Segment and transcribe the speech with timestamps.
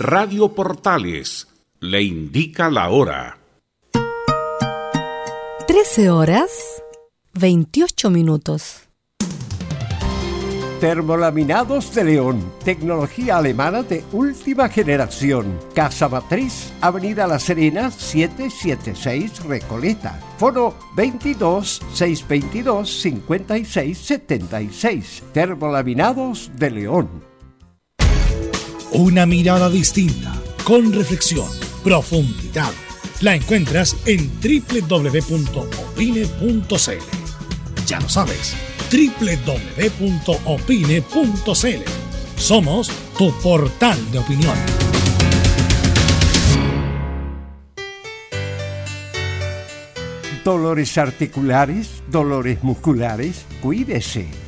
[0.00, 1.48] Radio Portales
[1.80, 3.36] le indica la hora.
[5.66, 6.84] 13 horas
[7.34, 8.82] 28 minutos.
[10.80, 15.58] Termolaminados de León, tecnología alemana de última generación.
[15.74, 20.20] Casa Matriz, Avenida La Serena, 776 Recoleta.
[20.38, 25.24] Foro 22 622 5676.
[25.32, 27.27] Termolaminados de León.
[28.92, 30.34] Una mirada distinta,
[30.64, 31.48] con reflexión,
[31.84, 32.72] profundidad.
[33.20, 35.48] La encuentras en www.opine.cl.
[37.86, 38.54] Ya lo sabes
[38.90, 39.98] www.opine.cl.
[42.36, 44.56] Somos tu portal de opinión.
[50.44, 54.47] Dolores articulares, dolores musculares, cuídese.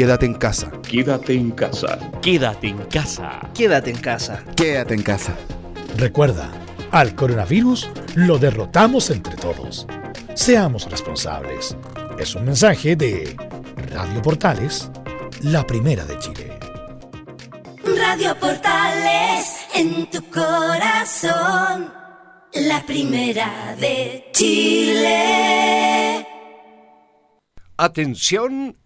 [0.00, 0.72] Quédate en casa.
[0.80, 1.98] Quédate en casa.
[2.22, 3.50] Quédate en casa.
[3.52, 4.42] Quédate en casa.
[4.56, 5.36] Quédate en casa.
[5.98, 6.50] Recuerda,
[6.90, 9.86] al coronavirus lo derrotamos entre todos.
[10.32, 11.76] Seamos responsables.
[12.18, 13.36] Es un mensaje de
[13.92, 14.90] Radio Portales,
[15.42, 16.58] la primera de Chile.
[17.84, 21.92] Radio Portales en tu corazón,
[22.54, 26.26] la primera de Chile.
[27.76, 28.79] Atención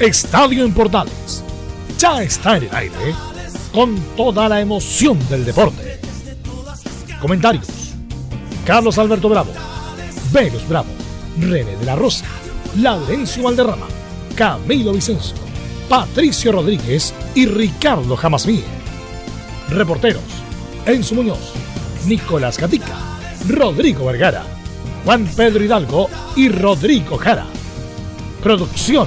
[0.00, 1.44] Estadio en Portales
[1.98, 3.14] ya está en el aire
[3.70, 6.00] con toda la emoción del deporte.
[7.20, 7.66] Comentarios:
[8.64, 9.52] Carlos Alberto Bravo,
[10.32, 10.88] Velos Bravo,
[11.38, 12.24] René de la Rosa,
[12.78, 13.88] Laurencio Valderrama,
[14.34, 15.36] Camilo Vicencio,
[15.86, 18.64] Patricio Rodríguez y Ricardo Jamasmí.
[19.68, 20.22] Reporteros:
[20.86, 21.52] Enzo Muñoz,
[22.06, 22.96] Nicolás Gatica,
[23.48, 24.44] Rodrigo Vergara,
[25.04, 27.44] Juan Pedro Hidalgo y Rodrigo Jara.
[28.42, 29.06] Producción,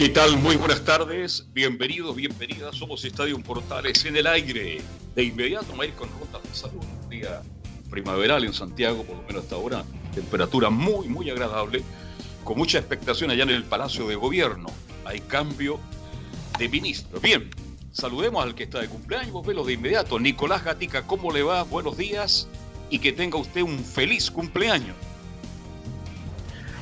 [0.00, 0.38] ¿Qué tal?
[0.38, 1.44] Muy buenas tardes.
[1.52, 2.74] Bienvenidos, bienvenidas.
[2.74, 4.80] Somos Estadio Portales en el aire.
[5.14, 6.82] De inmediato a ir con Ronda de Salud.
[7.02, 7.42] Un día
[7.90, 9.84] primaveral en Santiago, por lo menos hasta ahora.
[10.14, 11.82] Temperatura muy, muy agradable.
[12.44, 14.68] Con mucha expectación allá en el Palacio de Gobierno.
[15.04, 15.78] Hay cambio
[16.58, 17.20] de ministro.
[17.20, 17.50] Bien,
[17.92, 19.44] saludemos al que está de cumpleaños.
[19.44, 20.18] Velo de inmediato.
[20.18, 21.64] Nicolás Gatica, ¿cómo le va?
[21.64, 22.48] Buenos días.
[22.88, 24.96] Y que tenga usted un feliz cumpleaños.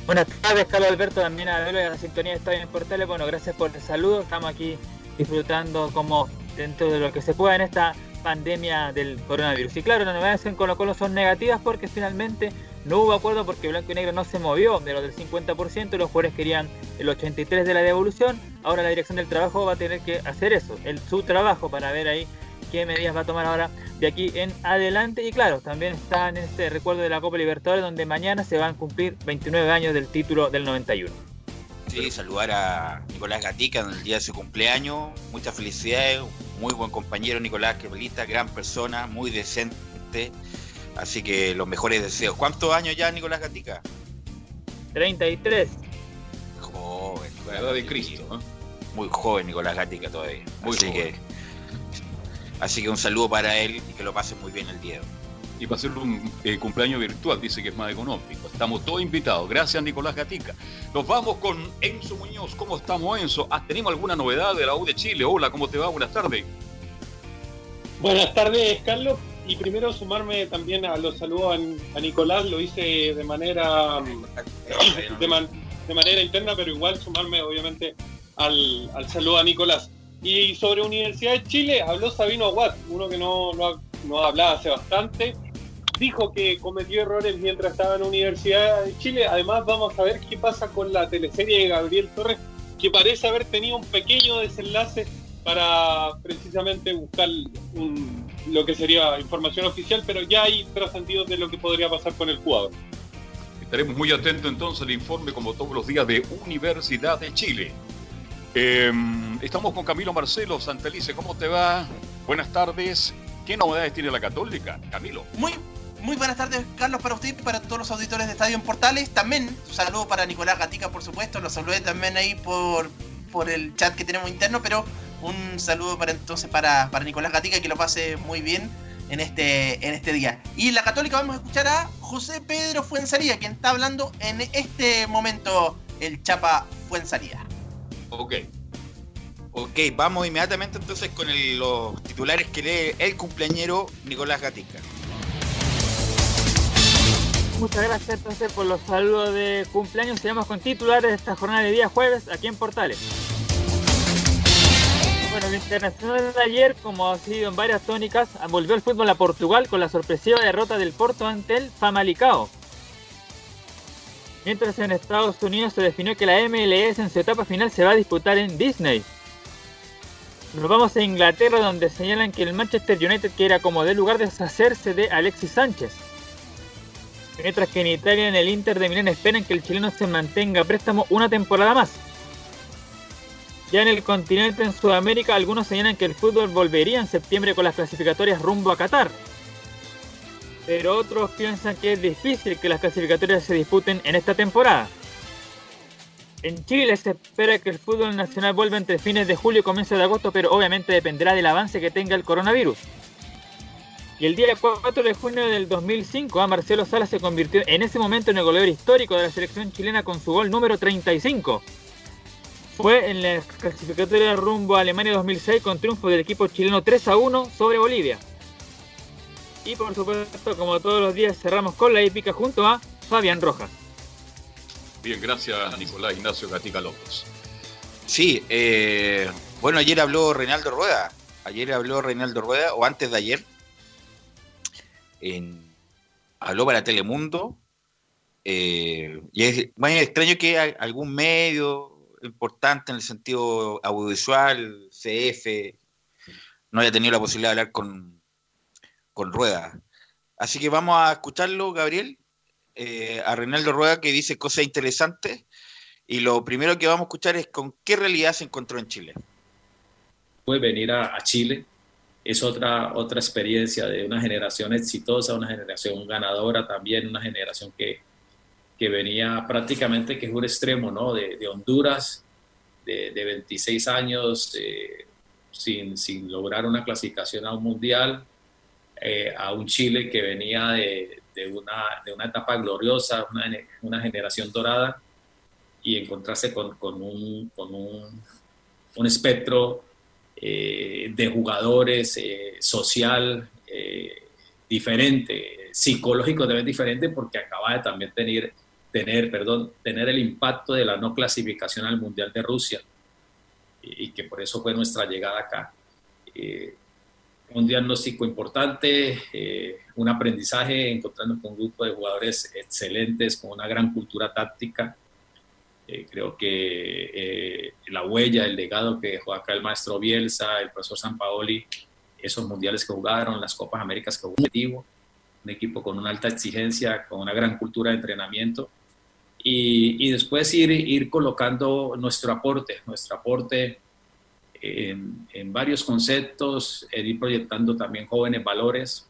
[0.09, 3.07] Buenas tardes, Carlos Alberto, también a la sintonía de Estadio en Portales.
[3.07, 4.21] Bueno, gracias por el saludo.
[4.21, 4.75] Estamos aquí
[5.19, 6.27] disfrutando como
[6.57, 9.77] dentro de lo que se pueda en esta pandemia del coronavirus.
[9.77, 12.51] Y claro, las novedades en Colo Colo son negativas porque finalmente
[12.85, 16.09] no hubo acuerdo porque Blanco y Negro no se movió de lo del 50%, los
[16.09, 16.67] jugadores querían
[16.97, 18.41] el 83% de la devolución.
[18.63, 21.91] Ahora la dirección del trabajo va a tener que hacer eso, el, su trabajo para
[21.91, 22.25] ver ahí
[22.71, 23.69] qué medidas va a tomar ahora
[23.99, 25.23] de aquí en adelante.
[25.23, 28.75] Y claro, también está en este recuerdo de la Copa Libertadores, donde mañana se van
[28.75, 31.13] a cumplir 29 años del título del 91.
[31.87, 35.09] Sí, saludar a Nicolás Gatica en el día de su cumpleaños.
[35.31, 36.21] Muchas felicidades,
[36.59, 40.31] muy buen compañero Nicolás Quebelita, gran persona, muy decente.
[40.95, 42.35] Así que los mejores deseos.
[42.35, 43.81] ¿Cuántos años ya Nicolás Gatica?
[44.93, 45.69] 33.
[46.61, 47.31] Joven.
[47.47, 48.21] La edad de Cristo.
[48.35, 48.43] ¿eh?
[48.95, 50.43] Muy joven Nicolás Gatica todavía.
[50.61, 51.15] Muy así Que,
[52.59, 54.99] así que un saludo para él y que lo pase muy bien el día de
[55.01, 55.19] hoy.
[55.59, 58.47] Y para hacer un eh, cumpleaños virtual, dice que es más económico.
[58.51, 59.49] Estamos todos invitados.
[59.49, 60.55] Gracias, Nicolás Gatica.
[60.93, 62.55] Nos vamos con Enzo Muñoz.
[62.55, 63.45] ¿Cómo estamos, Enzo?
[63.49, 65.25] ¿Has tenido alguna novedad de la U de Chile?
[65.25, 65.89] Hola, ¿cómo te va?
[65.89, 66.45] Buenas tardes.
[67.99, 69.19] Buenas tardes, Carlos.
[69.45, 72.45] Y primero sumarme también a los saludos a, a Nicolás.
[72.45, 74.01] Lo hice de manera
[75.19, 75.49] de, man,
[75.87, 77.95] de, manera interna, pero igual sumarme, obviamente,
[78.37, 79.89] al, al saludo a Nicolás.
[80.21, 84.69] Y sobre Universidad de Chile, habló Sabino Aguat, uno que no, no, no hablaba hace
[84.69, 85.35] bastante
[85.99, 89.27] dijo que cometió errores mientras estaba en Universidad de Chile.
[89.27, 92.37] Además, vamos a ver qué pasa con la teleserie de Gabriel Torres,
[92.79, 95.05] que parece haber tenido un pequeño desenlace
[95.43, 97.27] para precisamente buscar
[97.73, 102.13] un, lo que sería información oficial, pero ya hay trascendidos de lo que podría pasar
[102.13, 102.71] con el jugador.
[103.61, 107.71] Estaremos muy atentos entonces al informe, como todos los días, de Universidad de Chile.
[108.55, 108.91] Eh,
[109.41, 111.13] estamos con Camilo Marcelo Santelice.
[111.13, 111.87] ¿Cómo te va?
[112.25, 113.13] Buenas tardes.
[113.45, 115.25] ¿Qué novedades tiene la Católica, Camilo?
[115.37, 115.53] Muy
[116.01, 119.09] muy buenas tardes, Carlos, para usted y para todos los auditores de Estadio en Portales.
[119.09, 121.41] También saludo para Nicolás Gatica, por supuesto.
[121.41, 122.89] Lo saludé también ahí por,
[123.31, 124.85] por el chat que tenemos interno, pero
[125.21, 128.69] un saludo para entonces para, para Nicolás Gatica que lo pase muy bien
[129.09, 130.41] en este, en este día.
[130.55, 134.41] Y en la Católica vamos a escuchar a José Pedro Fuenzaría, quien está hablando en
[134.53, 137.45] este momento el Chapa Fuenzaría.
[138.09, 138.33] Ok.
[139.51, 141.27] Ok, vamos inmediatamente entonces con
[141.57, 144.79] los titulares que lee el cumpleañero Nicolás Gatica.
[147.59, 150.21] Muchas gracias entonces por los saludos de cumpleaños.
[150.21, 152.99] Sigamos con titulares de esta jornada de día jueves aquí en Portales.
[155.31, 159.15] Bueno, el internacional de ayer, como ha sido en varias tónicas, volvió el fútbol a
[159.15, 162.49] Portugal con la sorpresiva derrota del Porto ante el Famalicao.
[164.45, 167.91] Mientras en Estados Unidos se definió que la MLS en su etapa final se va
[167.91, 169.03] a disputar en Disney.
[170.53, 174.93] Nos vamos a Inglaterra donde señalan que el Manchester United quiere como de lugar deshacerse
[174.93, 175.93] de Alexis Sánchez.
[177.43, 180.61] Mientras que en Italia en el Inter de Milán esperan que el chileno se mantenga
[180.61, 181.91] a préstamo una temporada más.
[183.71, 187.65] Ya en el continente en Sudamérica algunos señalan que el fútbol volvería en septiembre con
[187.65, 189.11] las clasificatorias rumbo a Qatar.
[190.65, 194.87] Pero otros piensan que es difícil que las clasificatorias se disputen en esta temporada.
[196.41, 199.97] En Chile se espera que el fútbol nacional vuelva entre fines de julio y comienzos
[199.97, 202.77] de agosto, pero obviamente dependerá del avance que tenga el coronavirus.
[204.19, 207.99] Y el día 4 de junio del 2005, a Marcelo Sala se convirtió en ese
[207.99, 211.61] momento en el goleador histórico de la selección chilena con su gol número 35.
[212.75, 217.17] Fue en la clasificatoria rumbo a Alemania 2006 con triunfo del equipo chileno 3 a
[217.17, 218.17] 1 sobre Bolivia.
[219.65, 223.69] Y por supuesto, como todos los días, cerramos con la épica junto a Fabián Rojas.
[225.03, 227.23] Bien, gracias Nicolás Ignacio Gatica López.
[228.05, 229.29] Sí, eh,
[229.61, 231.11] bueno, ayer habló Reinaldo Rueda.
[231.43, 233.45] Ayer habló Reinaldo Rueda, o antes de ayer,
[235.21, 235.61] en,
[236.39, 237.57] habló para Telemundo.
[238.43, 245.75] eh, y es muy extraño que algún medio importante en el sentido audiovisual, CF,
[246.71, 248.18] no haya tenido la posibilidad de hablar con,
[249.19, 249.77] con Rueda.
[250.37, 252.17] Así que vamos a escucharlo, Gabriel,
[252.73, 255.43] eh, a Reinaldo Rueda que dice cosas interesantes.
[256.07, 259.13] Y lo primero que vamos a escuchar es con qué realidad se encontró en Chile.
[260.45, 261.65] Puede venir a, Chile
[262.23, 267.99] es otra, otra experiencia de una generación exitosa, una generación ganadora también, una generación que,
[268.77, 271.13] que venía prácticamente, que es un extremo, ¿no?
[271.13, 272.23] De, de Honduras,
[272.85, 275.05] de, de 26 años, eh,
[275.51, 278.23] sin, sin lograr una clasificación a un mundial,
[279.01, 283.49] eh, a un Chile que venía de, una, de una etapa gloriosa, una,
[283.81, 285.01] una generación dorada,
[285.81, 288.21] y encontrarse con, con, un, con un,
[288.95, 289.83] un espectro
[290.35, 293.49] eh, de jugadores eh, social
[294.67, 298.53] diferente, psicológico también diferente, porque acaba de también tener,
[298.91, 302.81] tener, perdón, tener el impacto de la no clasificación al Mundial de Rusia,
[303.81, 305.73] y, y que por eso fue nuestra llegada acá.
[306.35, 306.75] Eh,
[307.53, 313.67] un diagnóstico importante, eh, un aprendizaje, encontrarnos con un grupo de jugadores excelentes, con una
[313.67, 314.95] gran cultura táctica,
[315.87, 320.69] eh, creo que eh, la huella, el legado que dejó acá el maestro Bielsa, el
[320.69, 321.65] profesor Sampaoli,
[322.17, 324.85] esos mundiales que jugaron, las Copas Américas que jugó,
[325.43, 328.69] un equipo con una alta exigencia, con una gran cultura de entrenamiento,
[329.41, 333.79] y, después ir colocando nuestro aporte, nuestro aporte
[334.61, 339.05] en, en varios conceptos, en ir proyectando también jóvenes valores,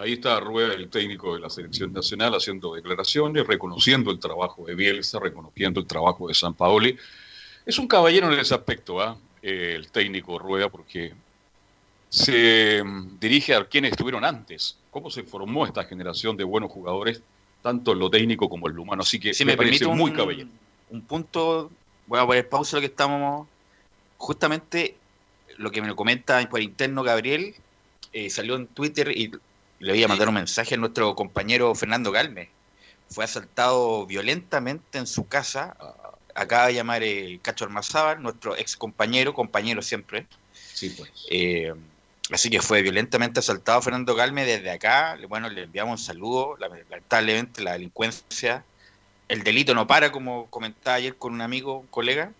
[0.00, 4.74] Ahí está Rueda, el técnico de la selección nacional, haciendo declaraciones, reconociendo el trabajo de
[4.74, 6.96] Bielsa, reconociendo el trabajo de San Paoli.
[7.66, 9.18] Es un caballero en ese aspecto, ¿ah?
[9.42, 11.12] Eh, el técnico Rueda, porque
[12.08, 14.78] se mm, dirige a quienes estuvieron antes.
[14.90, 17.22] ¿Cómo se formó esta generación de buenos jugadores,
[17.62, 19.02] tanto en lo técnico como en lo humano?
[19.02, 20.48] Así que Si me, me parece permite un, muy caballero.
[20.88, 21.70] un punto,
[22.10, 23.46] voy a poner pausa lo que estamos.
[24.18, 24.96] Justamente
[25.56, 27.54] lo que me lo comenta por interno Gabriel,
[28.12, 29.30] eh, salió en Twitter y
[29.78, 32.50] le voy a mandar un mensaje a nuestro compañero Fernando Galme.
[33.08, 35.76] Fue asaltado violentamente en su casa.
[36.34, 40.26] Acaba de llamar el Cacho Almazábal, nuestro ex compañero, compañero siempre.
[40.52, 41.10] Sí, pues.
[41.30, 41.72] Eh,
[42.32, 45.16] así que fue violentamente asaltado Fernando Galme desde acá.
[45.28, 46.56] Bueno, le enviamos un saludo.
[46.58, 48.64] Lamentablemente la delincuencia,
[49.30, 52.32] el delito no para, como comentaba ayer con un amigo, un colega.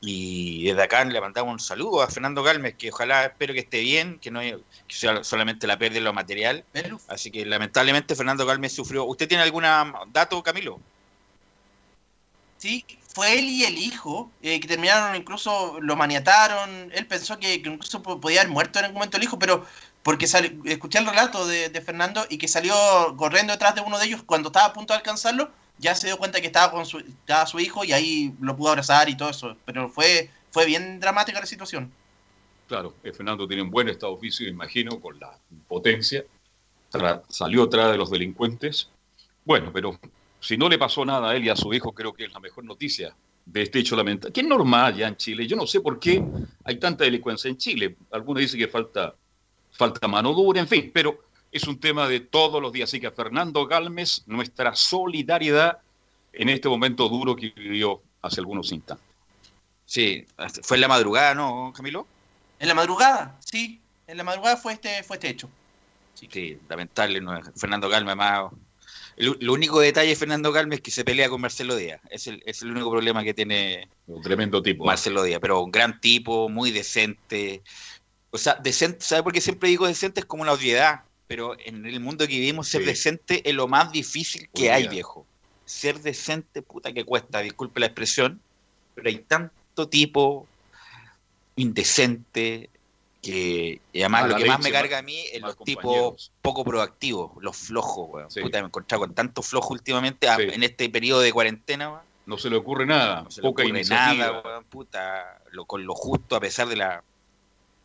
[0.00, 3.80] Y desde acá le mandamos un saludo a Fernando Galmes, que ojalá espero que esté
[3.80, 6.64] bien, que no que sea solamente la pérdida de lo material.
[7.08, 9.04] Así que lamentablemente Fernando Galmes sufrió.
[9.06, 9.64] ¿Usted tiene algún
[10.12, 10.78] dato, Camilo?
[12.56, 16.90] Sí, fue él y el hijo, eh, que terminaron incluso, lo maniataron.
[16.92, 19.66] Él pensó que, que incluso po- podía haber muerto en algún momento el hijo, pero
[20.02, 22.74] porque sali- escuché el relato de, de Fernando y que salió
[23.16, 26.16] corriendo detrás de uno de ellos cuando estaba a punto de alcanzarlo, ya se dio
[26.18, 29.30] cuenta que estaba con su, estaba su hijo y ahí lo pudo abrazar y todo
[29.30, 29.56] eso.
[29.64, 31.92] Pero fue, fue bien dramática la situación.
[32.68, 35.36] Claro, eh, Fernando tiene un buen estado físico, imagino, con la
[35.68, 36.24] potencia.
[36.90, 38.88] Tra- salió atrás de los delincuentes.
[39.44, 39.98] Bueno, pero
[40.40, 42.40] si no le pasó nada a él y a su hijo, creo que es la
[42.40, 43.14] mejor noticia
[43.44, 44.32] de este hecho lamentable.
[44.32, 45.46] Que es normal ya en Chile.
[45.46, 46.24] Yo no sé por qué
[46.64, 47.96] hay tanta delincuencia en Chile.
[48.10, 49.14] Algunos dicen que falta,
[49.72, 51.24] falta mano dura, en fin, pero
[51.54, 52.90] es un tema de todos los días.
[52.90, 55.78] Así que a Fernando Galmes, nuestra solidaridad
[56.32, 59.06] en este momento duro que vivió hace algunos instantes.
[59.86, 60.26] Sí,
[60.62, 62.06] fue en la madrugada, ¿no, Camilo?
[62.58, 63.80] En la madrugada, sí.
[64.06, 65.48] En la madrugada fue este, fue este hecho.
[66.14, 67.20] Sí, lamentable.
[67.20, 67.40] ¿no?
[67.56, 68.50] Fernando Galme, más.
[69.16, 72.00] El, el único detalle de Fernando Galme es que se pelea con Marcelo Díaz.
[72.10, 74.84] Es el, es el único problema que tiene Un tremendo tipo.
[74.84, 75.38] Marcelo Díaz.
[75.40, 77.62] Pero un gran tipo, muy decente.
[78.30, 80.18] O sea, decente, ¿sabe por qué siempre digo decente?
[80.20, 81.04] Es como una obviedad.
[81.26, 82.86] Pero en el mundo que vivimos, ser Sí.
[82.88, 85.26] decente es lo más difícil que hay, viejo.
[85.64, 88.40] Ser decente, puta que cuesta, disculpe la expresión.
[88.94, 90.46] Pero hay tanto tipo
[91.56, 92.68] indecente
[93.22, 97.32] que y además lo que más me carga a mí es los tipos poco proactivos,
[97.40, 98.30] los flojos, weón.
[98.30, 98.40] Sí.
[98.42, 100.42] Puta, me he encontrado con tanto flojo últimamente a- Sí.
[100.42, 102.02] en este periodo de cuarentena, weón.
[102.26, 104.26] No se le ocurre nada, No se le poca ocurre iniciativa.
[104.26, 107.02] nada, weón, puta, lo, con lo justo a pesar de la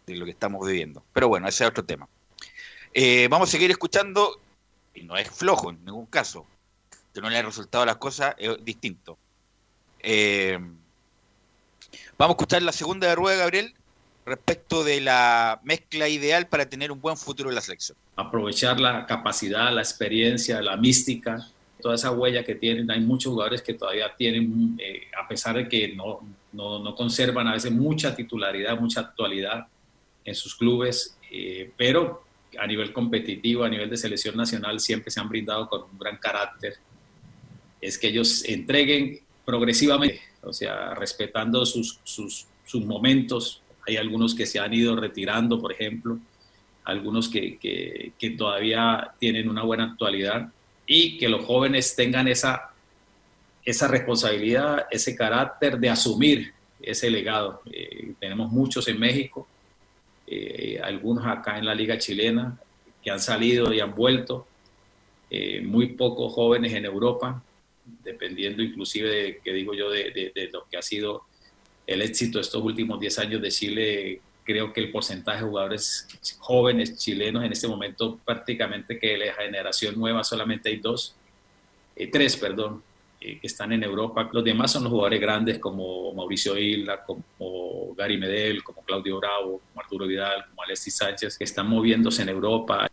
[0.08, 1.04] de lo que estamos viviendo.
[1.14, 2.08] Pero bueno, ese es otro tema.
[2.94, 4.40] Eh, vamos a seguir escuchando,
[4.94, 6.46] y no es flojo en ningún caso,
[7.14, 9.18] que no le ha resultado las cosas, es distinto.
[10.00, 10.58] Eh,
[12.18, 13.74] vamos a escuchar la segunda de Rueda, Gabriel,
[14.26, 17.98] respecto de la mezcla ideal para tener un buen futuro en la selección.
[18.16, 21.48] aprovechar la capacidad, la experiencia, la mística,
[21.82, 22.92] toda esa huella que tienen.
[22.92, 26.20] Hay muchos jugadores que todavía tienen, eh, a pesar de que no,
[26.52, 29.68] no, no conservan a veces mucha titularidad, mucha actualidad
[30.26, 32.24] en sus clubes, eh, pero
[32.58, 36.18] a nivel competitivo, a nivel de selección nacional, siempre se han brindado con un gran
[36.18, 36.76] carácter,
[37.82, 43.62] es que ellos entreguen progresivamente, o sea, respetando sus, sus, sus momentos.
[43.88, 46.20] Hay algunos que se han ido retirando, por ejemplo,
[46.84, 50.52] algunos que, que, que todavía tienen una buena actualidad
[50.86, 52.72] y que los jóvenes tengan esa,
[53.64, 57.62] esa responsabilidad, ese carácter de asumir ese legado.
[57.72, 59.48] Eh, tenemos muchos en México,
[60.32, 62.56] eh, algunos acá en la liga chilena
[63.02, 64.48] que han salido y han vuelto,
[65.32, 67.42] eh, muy pocos jóvenes en Europa,
[68.04, 71.24] dependiendo inclusive de, que digo yo, de, de, lo que ha sido
[71.88, 76.08] el éxito estos últimos 10 años de Chile, creo que el porcentaje de jugadores
[76.38, 81.16] jóvenes chilenos en este momento prácticamente que de la generación nueva solamente hay dos,
[82.12, 82.84] tres, perdón,
[83.20, 84.30] que están en Europa.
[84.32, 89.62] Los demás son los jugadores grandes como Mauricio Isla, como Gary Medel, como Claudio Bravo,
[89.68, 92.88] como Arturo Vidal, como Alexis Sánchez, que están moviéndose en Europa.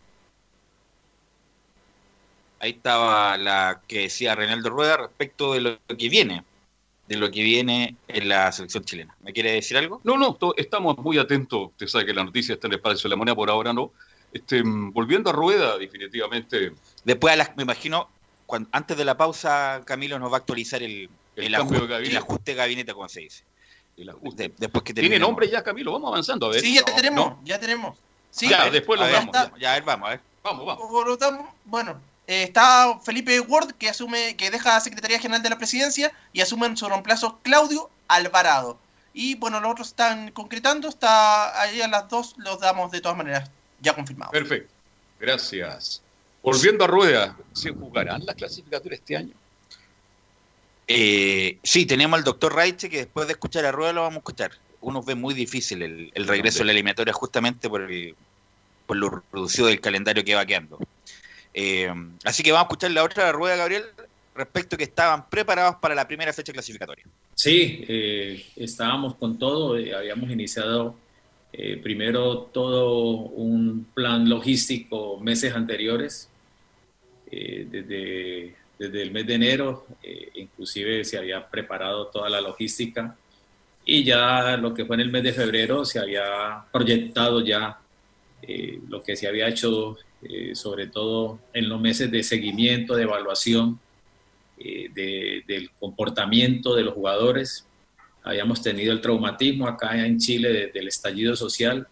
[2.59, 6.43] Ahí estaba la que decía Reinaldo Rueda respecto de lo que viene,
[7.07, 9.15] de lo que viene en la selección chilena.
[9.23, 10.01] ¿Me quiere decir algo?
[10.03, 11.69] No, no, estamos muy atentos.
[11.71, 13.93] Usted sabe que la noticia está en el espacio de la moneda, por ahora no.
[14.33, 16.73] Este, volviendo a Rueda, definitivamente.
[17.05, 18.09] Después, a me imagino,
[18.73, 22.53] antes de la pausa, Camilo nos va a actualizar el, el, ajuste, de el ajuste,
[22.53, 23.45] de gabinete, como se dice.
[24.59, 25.93] después que ¿Tiene nombre ya, Camilo?
[25.93, 26.61] Vamos avanzando, a ver.
[26.61, 27.97] Sí, ya tenemos, ya tenemos.
[28.31, 29.35] Sí, ya, después lo vamos.
[29.59, 30.21] Ya, a ver, vamos, a ver.
[30.43, 31.49] Vamos, vamos.
[31.65, 36.13] Bueno, eh, está Felipe Ward, que asume, que deja la Secretaría General de la Presidencia
[36.33, 38.79] y asume en su reemplazo Claudio Alvarado.
[39.15, 43.17] Y bueno, los otros están concretando, está ahí a las dos los damos de todas
[43.17, 43.51] maneras
[43.81, 44.31] ya confirmado.
[44.31, 44.73] Perfecto.
[45.19, 46.03] Gracias.
[46.47, 49.35] Volviendo a Rueda, ¿se jugarán las clasificatorias este año?
[50.87, 54.19] Eh, sí, tenemos al doctor Raiche que después de escuchar a Rueda lo vamos a
[54.19, 54.53] escuchar.
[54.81, 57.89] Uno ve muy difícil el, regreso a la eliminatoria justamente por,
[58.87, 60.79] por lo reducido del calendario que va quedando.
[61.53, 63.83] Eh, así que vamos a escuchar la otra Rueda, Gabriel,
[64.37, 67.07] respecto que estaban preparados para la primera fecha clasificatoria.
[67.35, 70.95] Sí, eh, estábamos con todo, habíamos iniciado
[71.83, 76.29] primero todo un plan logístico meses anteriores
[77.31, 83.17] eh, desde, desde, el mes de enero, eh, inclusive se había preparado toda la logística
[83.85, 87.79] y ya lo que fue en el mes de febrero se había proyectado ya
[88.43, 89.97] eh, lo que se había hecho
[90.55, 93.79] sobre todo en los meses de seguimiento, de evaluación
[94.57, 97.65] del comportamiento de los jugadores.
[98.25, 101.87] Habíamos tenido el traumatismo acá en Chile del estallido social,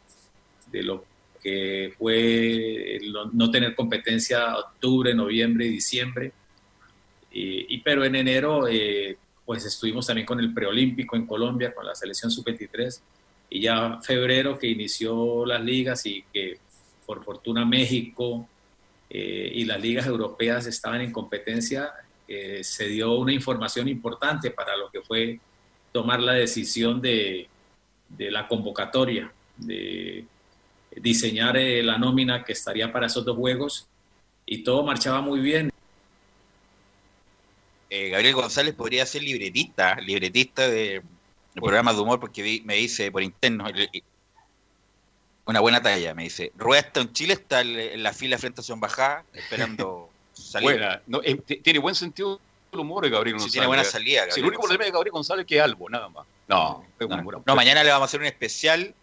[0.73, 1.05] de lo
[1.45, 2.99] que fue
[3.35, 6.33] no tener competencia octubre, noviembre y diciembre.
[7.31, 11.95] Y, pero en enero, eh, pues estuvimos también con el preolímpico en Colombia, con la
[11.95, 12.99] selección sub-23.
[13.51, 16.59] Y ya febrero que inició las ligas y que
[17.05, 18.49] por fortuna México
[19.11, 21.93] eh, y las ligas europeas estaban en competencia,
[22.27, 25.41] eh, se dio una información importante para lo que fue
[25.93, 27.49] tomar la decisión de,
[28.09, 30.25] de la convocatoria, de
[30.97, 33.89] diseñar eh, la nómina que estaría para esos dos juegos
[34.47, 35.71] y todo marchaba muy bien.
[37.91, 41.03] Eh, Gabriel González podría ser libretista, libretista de,
[41.55, 43.67] programas de humor porque me dice por interno
[45.47, 48.65] una buena talla, me dice, Rueda está en Chile, está en la fila frente a
[48.65, 50.81] su embajada esperando salir.
[51.23, 52.41] Eh, tiene buen sentido
[52.73, 53.53] el humor de Gabriel González.
[53.53, 54.25] tiene buena salida.
[54.35, 56.27] el único problema de Gabriel González es que es algo, nada más.
[56.49, 56.85] No,
[57.47, 58.95] no, mañana le vamos a hacer un especial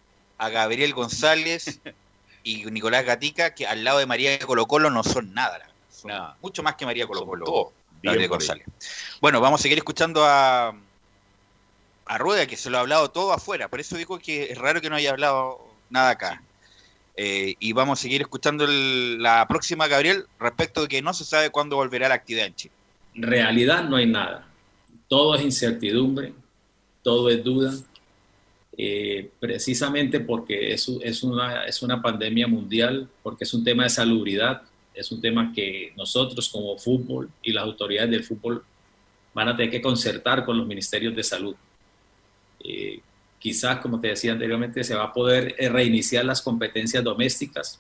[0.42, 1.80] a Gabriel González
[2.44, 5.70] y Nicolás Gatica, que al lado de María Colo Colo no son nada,
[6.42, 7.72] mucho más que María Colo Colo.
[8.02, 8.66] Gabriel González.
[9.22, 10.76] Bueno, vamos a seguir escuchando a,
[12.06, 14.82] a Rueda, que se lo ha hablado todo afuera, por eso digo que es raro
[14.82, 16.42] que no haya hablado nada acá.
[17.16, 21.52] Eh, y vamos a seguir escuchando la próxima, Gabriel, respecto de que no se sabe
[21.52, 22.74] cuándo volverá la actividad en Chile.
[23.14, 24.48] En realidad no hay nada.
[25.08, 26.34] Todo es incertidumbre,
[27.04, 27.74] todo es duda,
[28.84, 33.90] eh, precisamente porque es, es, una, es una pandemia mundial, porque es un tema de
[33.90, 38.64] salubridad, es un tema que nosotros como fútbol y las autoridades del fútbol
[39.36, 41.56] van a tener que concertar con los ministerios de salud.
[42.64, 43.00] Eh,
[43.38, 47.80] quizás, como te decía anteriormente, se va a poder eh, reiniciar las competencias domésticas,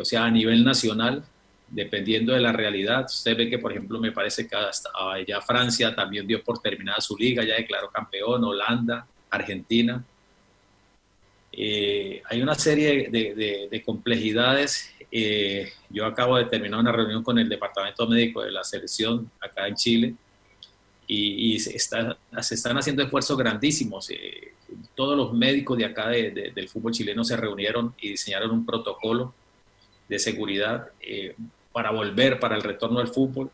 [0.00, 1.22] o sea, a nivel nacional,
[1.68, 3.04] dependiendo de la realidad.
[3.04, 6.60] Usted ve que, por ejemplo, me parece que hasta ah, ya Francia también dio por
[6.60, 9.06] terminada su liga, ya declaró campeón, Holanda,
[9.36, 10.04] Argentina.
[11.52, 14.92] Eh, hay una serie de, complejidades.
[15.10, 19.66] Eh, yo acabo de terminar una reunión con el Departamento Médico de la Selección acá
[19.68, 20.14] en Chile
[21.06, 24.10] y, se, están haciendo esfuerzos grandísimos.
[24.10, 24.52] Eh,
[24.94, 29.32] todos los médicos de acá del fútbol chileno se reunieron y diseñaron un protocolo
[30.08, 31.34] de seguridad eh,
[31.72, 33.50] para volver, para el retorno al fútbol.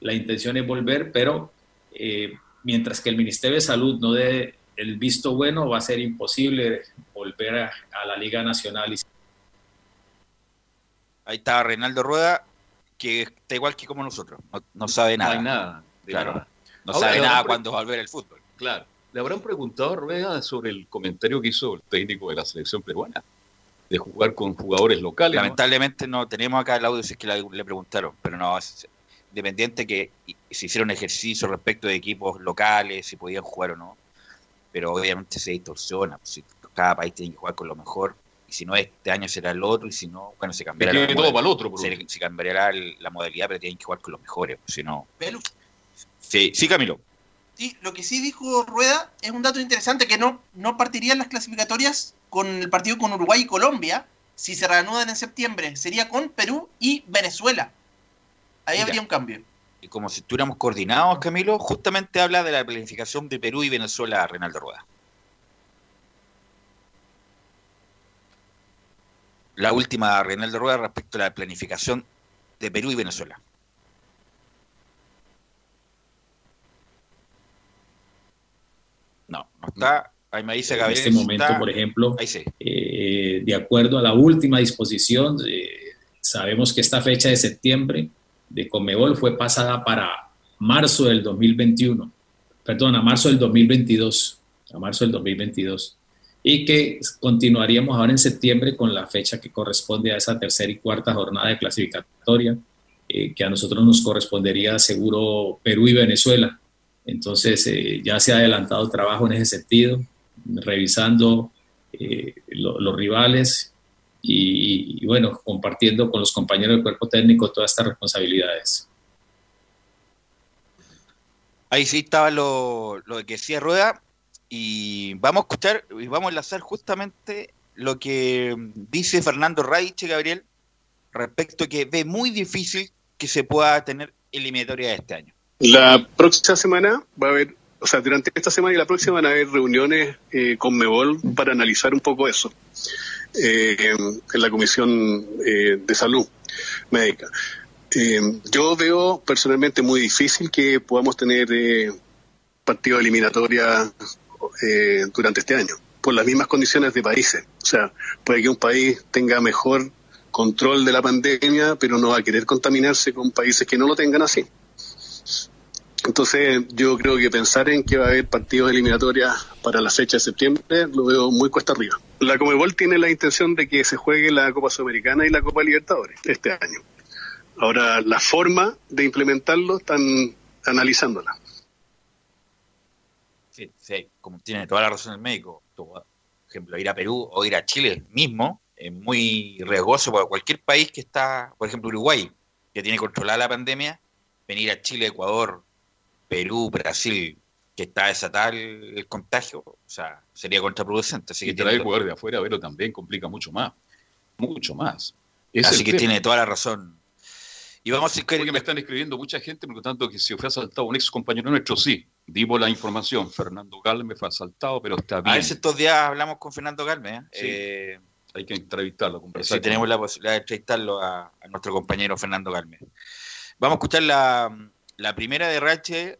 [0.00, 1.52] La intención es volver, pero
[1.92, 2.32] eh,
[2.64, 6.82] mientras que el Ministerio de Salud no dé el visto bueno, va a ser imposible
[7.12, 8.94] volver a, a la Liga Nacional.
[11.24, 12.44] Ahí está Reinaldo Rueda,
[12.96, 15.34] que está igual que como nosotros, no, no sabe nada.
[15.34, 15.82] No hay nada.
[16.06, 16.32] Claro.
[16.32, 16.48] nada.
[16.84, 18.40] No Ahora, sabe le nada cuándo va a volver el fútbol.
[18.56, 18.84] Claro.
[19.12, 22.80] Le habrán preguntado a Rueda sobre el comentario que hizo el técnico de la selección
[22.82, 23.22] peruana,
[23.90, 25.34] de jugar con jugadores locales.
[25.36, 28.86] Lamentablemente no tenemos acá el audio si es que la- le preguntaron, pero no, es
[29.30, 30.10] independiente que
[30.50, 33.96] se hicieron ejercicio respecto de equipos locales, si podían jugar o no,
[34.72, 38.16] pero obviamente se distorsiona, pues, si cada país tiene que jugar con lo mejor,
[38.48, 41.08] y si no este año será el otro, y si no, bueno, se cambiará, tiene
[41.08, 44.12] la, todo para el otro, por se, cambiará la modalidad, pero tienen que jugar con
[44.12, 45.06] los mejores, pues, si no...
[45.18, 45.40] Pelu.
[46.20, 47.00] Sí, sí, Camilo.
[47.54, 51.26] Sí, lo que sí dijo Rueda es un dato interesante que no, no partirían las
[51.26, 55.74] clasificatorias con el partido con Uruguay y Colombia si se reanudan en septiembre.
[55.74, 57.72] Sería con Perú y Venezuela.
[58.64, 58.84] Ahí Mira.
[58.84, 59.42] habría un cambio.
[59.88, 64.60] Como si estuviéramos coordinados, Camilo, justamente habla de la planificación de Perú y Venezuela, Reinaldo
[64.60, 64.84] Rueda.
[69.56, 72.04] La última, Reinaldo Rueda, respecto a la planificación
[72.60, 73.40] de Perú y Venezuela.
[79.28, 80.12] No, no está.
[80.30, 80.98] Ahí me dice En Gabriel.
[80.98, 82.44] este momento, está- por ejemplo, Ahí sí.
[82.60, 85.70] eh, de acuerdo a la última disposición, eh,
[86.20, 88.10] sabemos que esta fecha de septiembre
[88.48, 90.10] de Comebol fue pasada para
[90.58, 92.10] marzo del 2021,
[92.64, 94.40] perdón, a marzo del 2022,
[94.74, 95.96] a marzo del 2022,
[96.42, 100.78] y que continuaríamos ahora en septiembre con la fecha que corresponde a esa tercera y
[100.78, 102.56] cuarta jornada de clasificatoria,
[103.08, 106.58] eh, que a nosotros nos correspondería seguro Perú y Venezuela.
[107.06, 110.00] Entonces, eh, ya se ha adelantado trabajo en ese sentido,
[110.46, 111.50] revisando
[111.92, 113.72] eh, lo- los rivales
[114.22, 118.88] y, y, bueno, compartiendo con los compañeros del cuerpo técnico todas estas responsabilidades.
[121.70, 124.02] Ahí sí estaba lo, lo que decía Rueda.
[124.48, 130.42] Y vamos a escuchar y vamos a enlazar justamente lo que dice Fernando Raiche, Gabriel,
[131.12, 135.34] respecto a que ve muy difícil que se pueda tener eliminatoria este año.
[135.58, 139.26] La próxima semana va a haber, o sea, durante esta semana y la próxima van
[139.26, 142.50] a haber reuniones eh, con Mebol para analizar un poco eso
[143.34, 146.26] en la Comisión eh, de Salud
[146.90, 147.28] Médica.
[147.90, 151.90] Eh, yo veo personalmente muy difícil que podamos tener eh,
[152.64, 153.90] partido eliminatoria
[154.62, 157.44] eh, durante este año, por las mismas condiciones de países.
[157.62, 157.92] O sea,
[158.24, 159.90] puede que un país tenga mejor
[160.30, 163.96] control de la pandemia, pero no va a querer contaminarse con países que no lo
[163.96, 164.46] tengan así.
[166.08, 170.16] Entonces, yo creo que pensar en que va a haber partidos eliminatorias para la fecha
[170.16, 172.00] de septiembre lo veo muy cuesta arriba.
[172.20, 175.62] La Comebol tiene la intención de que se juegue la Copa Sudamericana y la Copa
[175.62, 176.80] Libertadores este año.
[177.58, 180.00] Ahora, la forma de implementarlo están
[180.64, 181.38] analizándola.
[183.50, 183.70] Sí,
[184.22, 185.62] como tiene toda la razón el médico.
[185.76, 186.06] Por
[186.48, 190.90] ejemplo, ir a Perú o ir a Chile mismo es muy riesgoso para cualquier país
[190.90, 192.32] que está, por ejemplo, Uruguay,
[192.72, 194.00] que tiene controlada la pandemia,
[194.46, 195.67] venir a Chile, Ecuador,
[196.28, 197.38] Perú, Brasil,
[197.74, 201.32] que está desatar el, el contagio, o sea, sería contraproducente.
[201.32, 203.72] Así Y que traer tiene, jugador de afuera, pero también complica mucho más.
[204.36, 205.14] Mucho más.
[205.52, 205.98] Es así que tema.
[205.98, 206.96] tiene toda la razón.
[207.84, 210.96] Y vamos a Porque me están escribiendo mucha gente preguntando que si fue asaltado un
[210.96, 212.06] ex compañero nuestro, sí.
[212.26, 213.30] Dimos la información.
[213.30, 215.34] Fernando Galme fue asaltado, pero está A bien.
[215.36, 217.16] ver si estos días hablamos con Fernando Galme.
[217.16, 217.20] ¿eh?
[217.32, 217.46] Sí.
[217.48, 218.00] Eh,
[218.34, 219.56] Hay que entrevistarlo, conversar.
[219.56, 222.78] si tenemos la posibilidad de entrevistarlo a, a nuestro compañero Fernando Galme.
[223.58, 226.18] Vamos a escuchar la, la primera de Rache,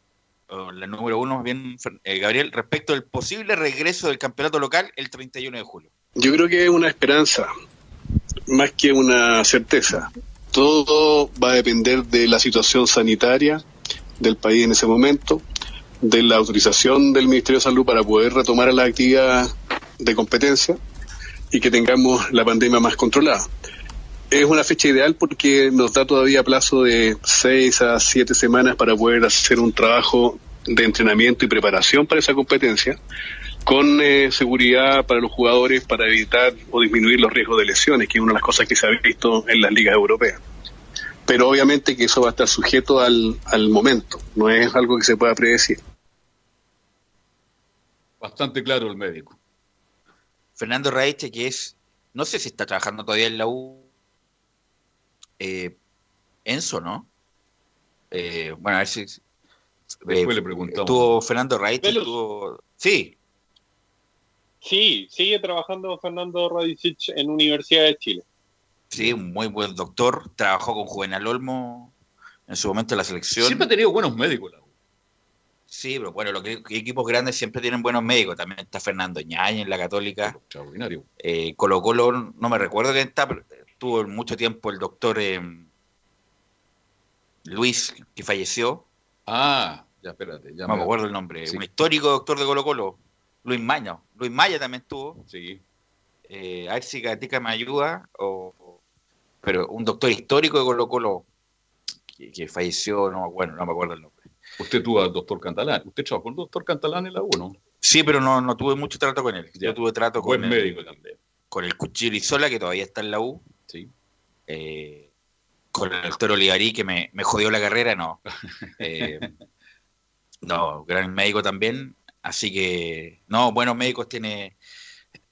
[0.49, 5.11] la número uno, más bien, eh, Gabriel, respecto al posible regreso del campeonato local el
[5.11, 5.91] 31 de julio.
[6.15, 7.49] Yo creo que es una esperanza,
[8.47, 10.11] más que una certeza.
[10.53, 13.63] Todo va a depender de la situación sanitaria
[14.21, 15.43] del país en ese momento,
[16.01, 19.49] de la autorización del Ministerio de Salud para poder retomar la actividad
[19.99, 20.79] de competencia
[21.51, 23.45] y que tengamos la pandemia más controlada.
[24.31, 28.95] Es una fecha ideal porque nos da todavía plazo de seis a siete semanas para
[28.95, 32.99] poder hacer un trabajo de entrenamiento y preparación para esa competencia
[33.65, 38.19] con eh, seguridad para los jugadores para evitar o disminuir los riesgos de lesiones, que
[38.19, 40.41] es una de las cosas que se ha visto en las ligas europeas.
[41.27, 45.05] Pero obviamente que eso va a estar sujeto al, al momento, no es algo que
[45.05, 45.81] se pueda predecir.
[48.21, 49.39] Bastante claro el médico.
[50.55, 51.77] Fernando Raiche, que es,
[52.15, 53.78] no sé si está trabajando todavía en la U,
[55.39, 55.77] eh,
[56.45, 57.07] Enzo, ¿no?
[58.11, 59.07] Eh, bueno, a ver si...
[60.05, 60.81] Después le preguntamos.
[60.81, 61.85] Estuvo Fernando Velus.
[61.85, 62.63] estuvo...
[62.77, 63.19] Sí,
[64.61, 68.23] Sí, sigue trabajando Fernando Radicic en Universidad de Chile.
[68.89, 70.31] Sí, un muy buen doctor.
[70.35, 71.93] Trabajó con Juvenal Olmo
[72.47, 73.47] en su momento en la selección.
[73.47, 74.69] Siempre ha tenido buenos médicos la U.
[75.67, 78.37] Sí, pero bueno, los equipos grandes siempre tienen buenos médicos.
[78.37, 80.35] También está Fernando Ñañez en la Católica.
[80.39, 81.05] Extraordinario.
[81.19, 83.45] Eh, Colo Colo, no me recuerdo quién está, pero
[83.79, 85.41] tuvo mucho tiempo el doctor eh,
[87.45, 88.85] Luis, que falleció.
[89.27, 90.55] Ah, ya espérate.
[90.55, 91.45] Ya no me acuerdo el nombre.
[91.51, 92.99] Un histórico doctor de Colo Colo.
[93.45, 93.99] Luis Maya.
[94.17, 95.25] Luis Maya también estuvo.
[95.27, 95.61] Sí.
[96.25, 98.09] Eh, a ver si Gatica me ayuda.
[98.19, 98.81] O,
[99.41, 101.25] pero un doctor histórico de Colo Colo
[102.33, 104.25] que, falleció, no, bueno, no me acuerdo el nombre.
[104.59, 105.83] Usted tuvo al doctor Cantalán.
[105.85, 107.53] ¿Usted trabajó con el doctor Cantalán en la U, no?
[107.81, 109.51] Sí, pero no, no tuve mucho trato con él.
[109.55, 111.17] Yo tuve trato Buen con médico también.
[111.49, 113.41] Con el Cuchillo que todavía está en la U.
[113.69, 113.89] Sí.
[114.47, 115.11] Eh,
[115.71, 118.21] con el doctor Olivarí, que me, me jodió la carrera, no.
[118.79, 119.21] Eh,
[120.41, 121.97] no, gran médico también.
[122.23, 124.57] Así que, no, buenos médicos tiene,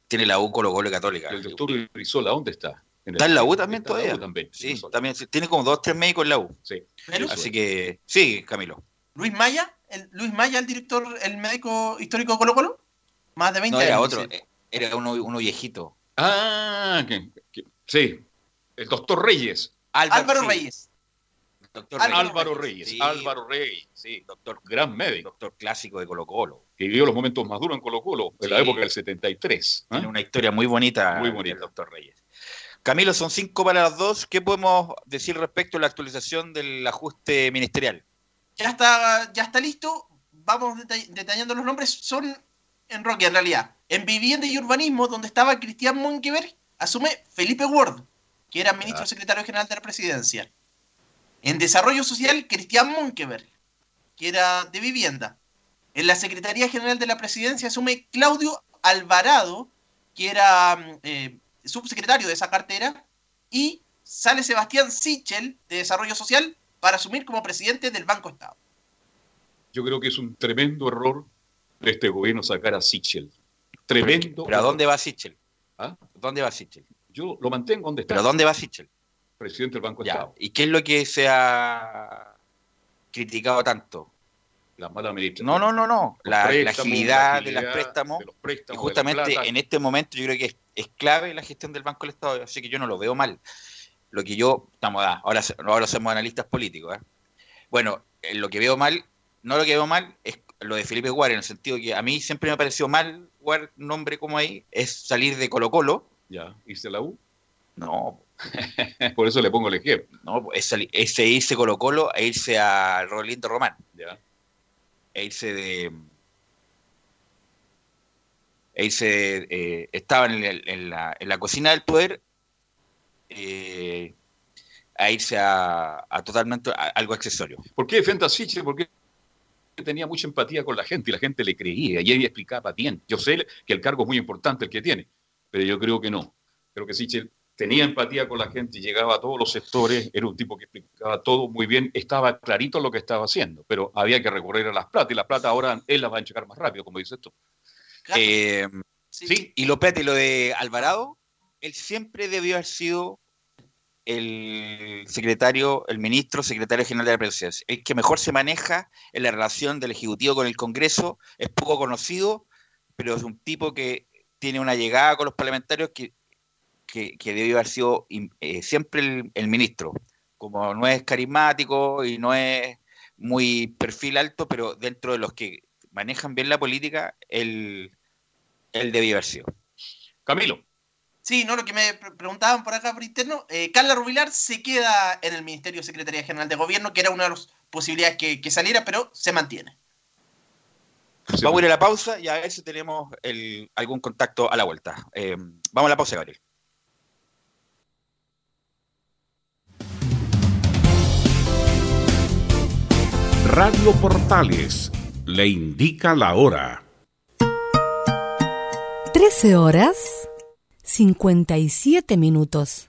[0.08, 1.30] tiene la U Colo Colo Católica.
[1.30, 2.82] ¿El doctor Rizola dónde está?
[3.04, 4.10] ¿Está en la U también todavía?
[4.10, 4.48] La U también.
[4.52, 5.14] Sí, también.
[5.30, 6.56] Tiene como dos, tres médicos en la U.
[6.62, 6.82] Sí.
[7.30, 8.82] Así que, sí, Camilo.
[9.14, 12.80] Luis Maya, el, Luis Maya, el director, el médico histórico de Colo Colo,
[13.34, 14.12] más de 20 no, era años.
[14.12, 14.28] otro,
[14.70, 15.96] era uno, uno viejito.
[16.16, 18.25] Ah, que, que, sí,
[18.76, 19.74] el doctor Reyes.
[19.92, 20.46] Álvaro, Álvaro sí.
[20.46, 20.90] Reyes.
[21.72, 22.88] Doctor Álvaro, Álvaro Reyes.
[22.88, 22.98] Sí.
[23.02, 25.30] Álvaro Reyes, sí, doctor, gran médico.
[25.30, 26.64] Doctor clásico de Colo Colo.
[26.76, 29.82] Que vivió los momentos más duros en Colo Colo, en la época del 73.
[29.82, 29.86] ¿eh?
[29.90, 31.54] Tiene una historia muy bonita, muy bonita.
[31.54, 32.24] el doctor Reyes.
[32.82, 34.26] Camilo, son cinco para las dos.
[34.26, 38.04] ¿Qué podemos decir respecto a la actualización del ajuste ministerial?
[38.56, 40.06] Ya está, ya está listo.
[40.32, 41.90] Vamos detall detallando los nombres.
[41.90, 42.24] Son
[42.88, 43.74] en Roque, en realidad.
[43.88, 48.02] En Vivienda y Urbanismo, donde estaba Cristian Monkeberg, asume Felipe Ward,
[48.50, 49.06] que era ministro Ah.
[49.06, 50.50] secretario general de la presidencia.
[51.42, 53.46] En Desarrollo Social, Cristian Monkeberg,
[54.16, 55.36] que era de Vivienda.
[55.94, 59.68] En la Secretaría General de la Presidencia asume Claudio Alvarado,
[60.14, 63.04] que era eh, subsecretario de esa cartera.
[63.50, 68.56] Y sale Sebastián Sichel, de Desarrollo Social, para asumir como presidente del Banco Estado.
[69.72, 71.24] Yo creo que es un tremendo error
[71.80, 73.30] de este gobierno sacar a Sichel.
[73.86, 74.44] Tremendo.
[74.44, 75.36] ¿Pero a dónde va Sichel?
[75.78, 75.96] ¿Ah?
[76.14, 76.84] ¿Dónde va Sichel?
[77.16, 78.14] Yo lo mantengo donde está.
[78.14, 78.90] ¿Pero dónde va Sichel?
[79.38, 80.12] Presidente del Banco Ya.
[80.12, 80.34] Estado.
[80.38, 82.36] ¿Y qué es lo que se ha
[83.10, 84.12] criticado tanto?
[84.76, 85.46] La mala administración.
[85.46, 86.18] No, no, no, no.
[86.24, 88.18] La, agilidad de los préstamos.
[88.18, 91.42] de los préstamos, y justamente en este momento yo creo que es, es clave la
[91.42, 93.40] gestión del Banco del Estado, así que yo no lo veo mal.
[94.10, 96.98] Lo que yo, estamos, ah, ahora, ahora somos analistas políticos.
[96.98, 97.00] ¿eh?
[97.70, 99.02] Bueno, eh, lo que veo mal,
[99.42, 102.02] no lo que veo mal es lo de Felipe Guar, en el sentido que a
[102.02, 106.10] mí siempre me pareció mal Guar, nombre como ahí, es salir de Colo Colo.
[106.28, 107.18] Ya, irse a la U.
[107.76, 108.20] No,
[109.16, 110.18] Por eso le pongo el ejemplo.
[110.24, 113.76] no es, sali- es irse Colo Colo e irse a Rolindo Román.
[113.94, 114.18] Ya.
[115.14, 115.92] e irse de.
[118.74, 122.20] E irse de- eh, estaba en, el- en la, en la cocina del poder
[123.28, 124.14] eh,
[124.98, 127.58] a irse a, a totalmente a algo accesorio.
[127.74, 128.64] ¿Por qué defiende a Sichel?
[128.64, 128.88] Porque
[129.84, 133.02] tenía mucha empatía con la gente y la gente le creía y él explicaba bien.
[133.08, 135.06] Yo sé que el cargo es muy importante el que tiene,
[135.50, 136.34] pero yo creo que no.
[136.74, 140.26] Creo que Sichel tenía empatía con la gente y llegaba a todos los sectores, era
[140.26, 144.22] un tipo que explicaba todo muy bien, estaba clarito lo que estaba haciendo, pero había
[144.22, 146.58] que recurrir a las plata y las plata ahora él las va a enchecar más
[146.58, 147.32] rápido, como dices tú.
[148.14, 148.68] Eh,
[149.16, 149.28] Sí.
[149.28, 151.18] sí, y lo, espérate, lo de Alvarado,
[151.62, 153.18] él siempre debió haber sido
[154.04, 157.64] el secretario, el ministro secretario general de la presidencia.
[157.66, 161.78] El que mejor se maneja en la relación del Ejecutivo con el Congreso, es poco
[161.78, 162.46] conocido,
[162.94, 164.06] pero es un tipo que
[164.38, 166.12] tiene una llegada con los parlamentarios que,
[166.86, 168.06] que, que debió haber sido
[168.40, 169.92] eh, siempre el, el ministro.
[170.38, 172.78] Como no es carismático y no es
[173.16, 177.90] muy perfil alto, pero dentro de los que manejan bien la política, él,
[178.72, 179.46] él debió haber sido.
[180.24, 180.62] Camilo.
[181.22, 184.62] Sí, no, lo que me pre- preguntaban por acá por interno, eh, Carla Rubilar se
[184.62, 188.16] queda en el Ministerio de Secretaría General de Gobierno, que era una de las posibilidades
[188.16, 189.76] que, que saliera, pero se mantiene.
[191.42, 194.56] Vamos a ir a la pausa y a ver si tenemos el- algún contacto a
[194.56, 194.94] la vuelta.
[195.12, 195.36] Eh,
[195.72, 196.38] vamos a la pausa, Gabriel.
[203.48, 204.90] Radio Portales
[205.24, 206.82] le indica la hora.
[209.12, 209.96] 13 horas
[210.82, 212.88] 57 minutos.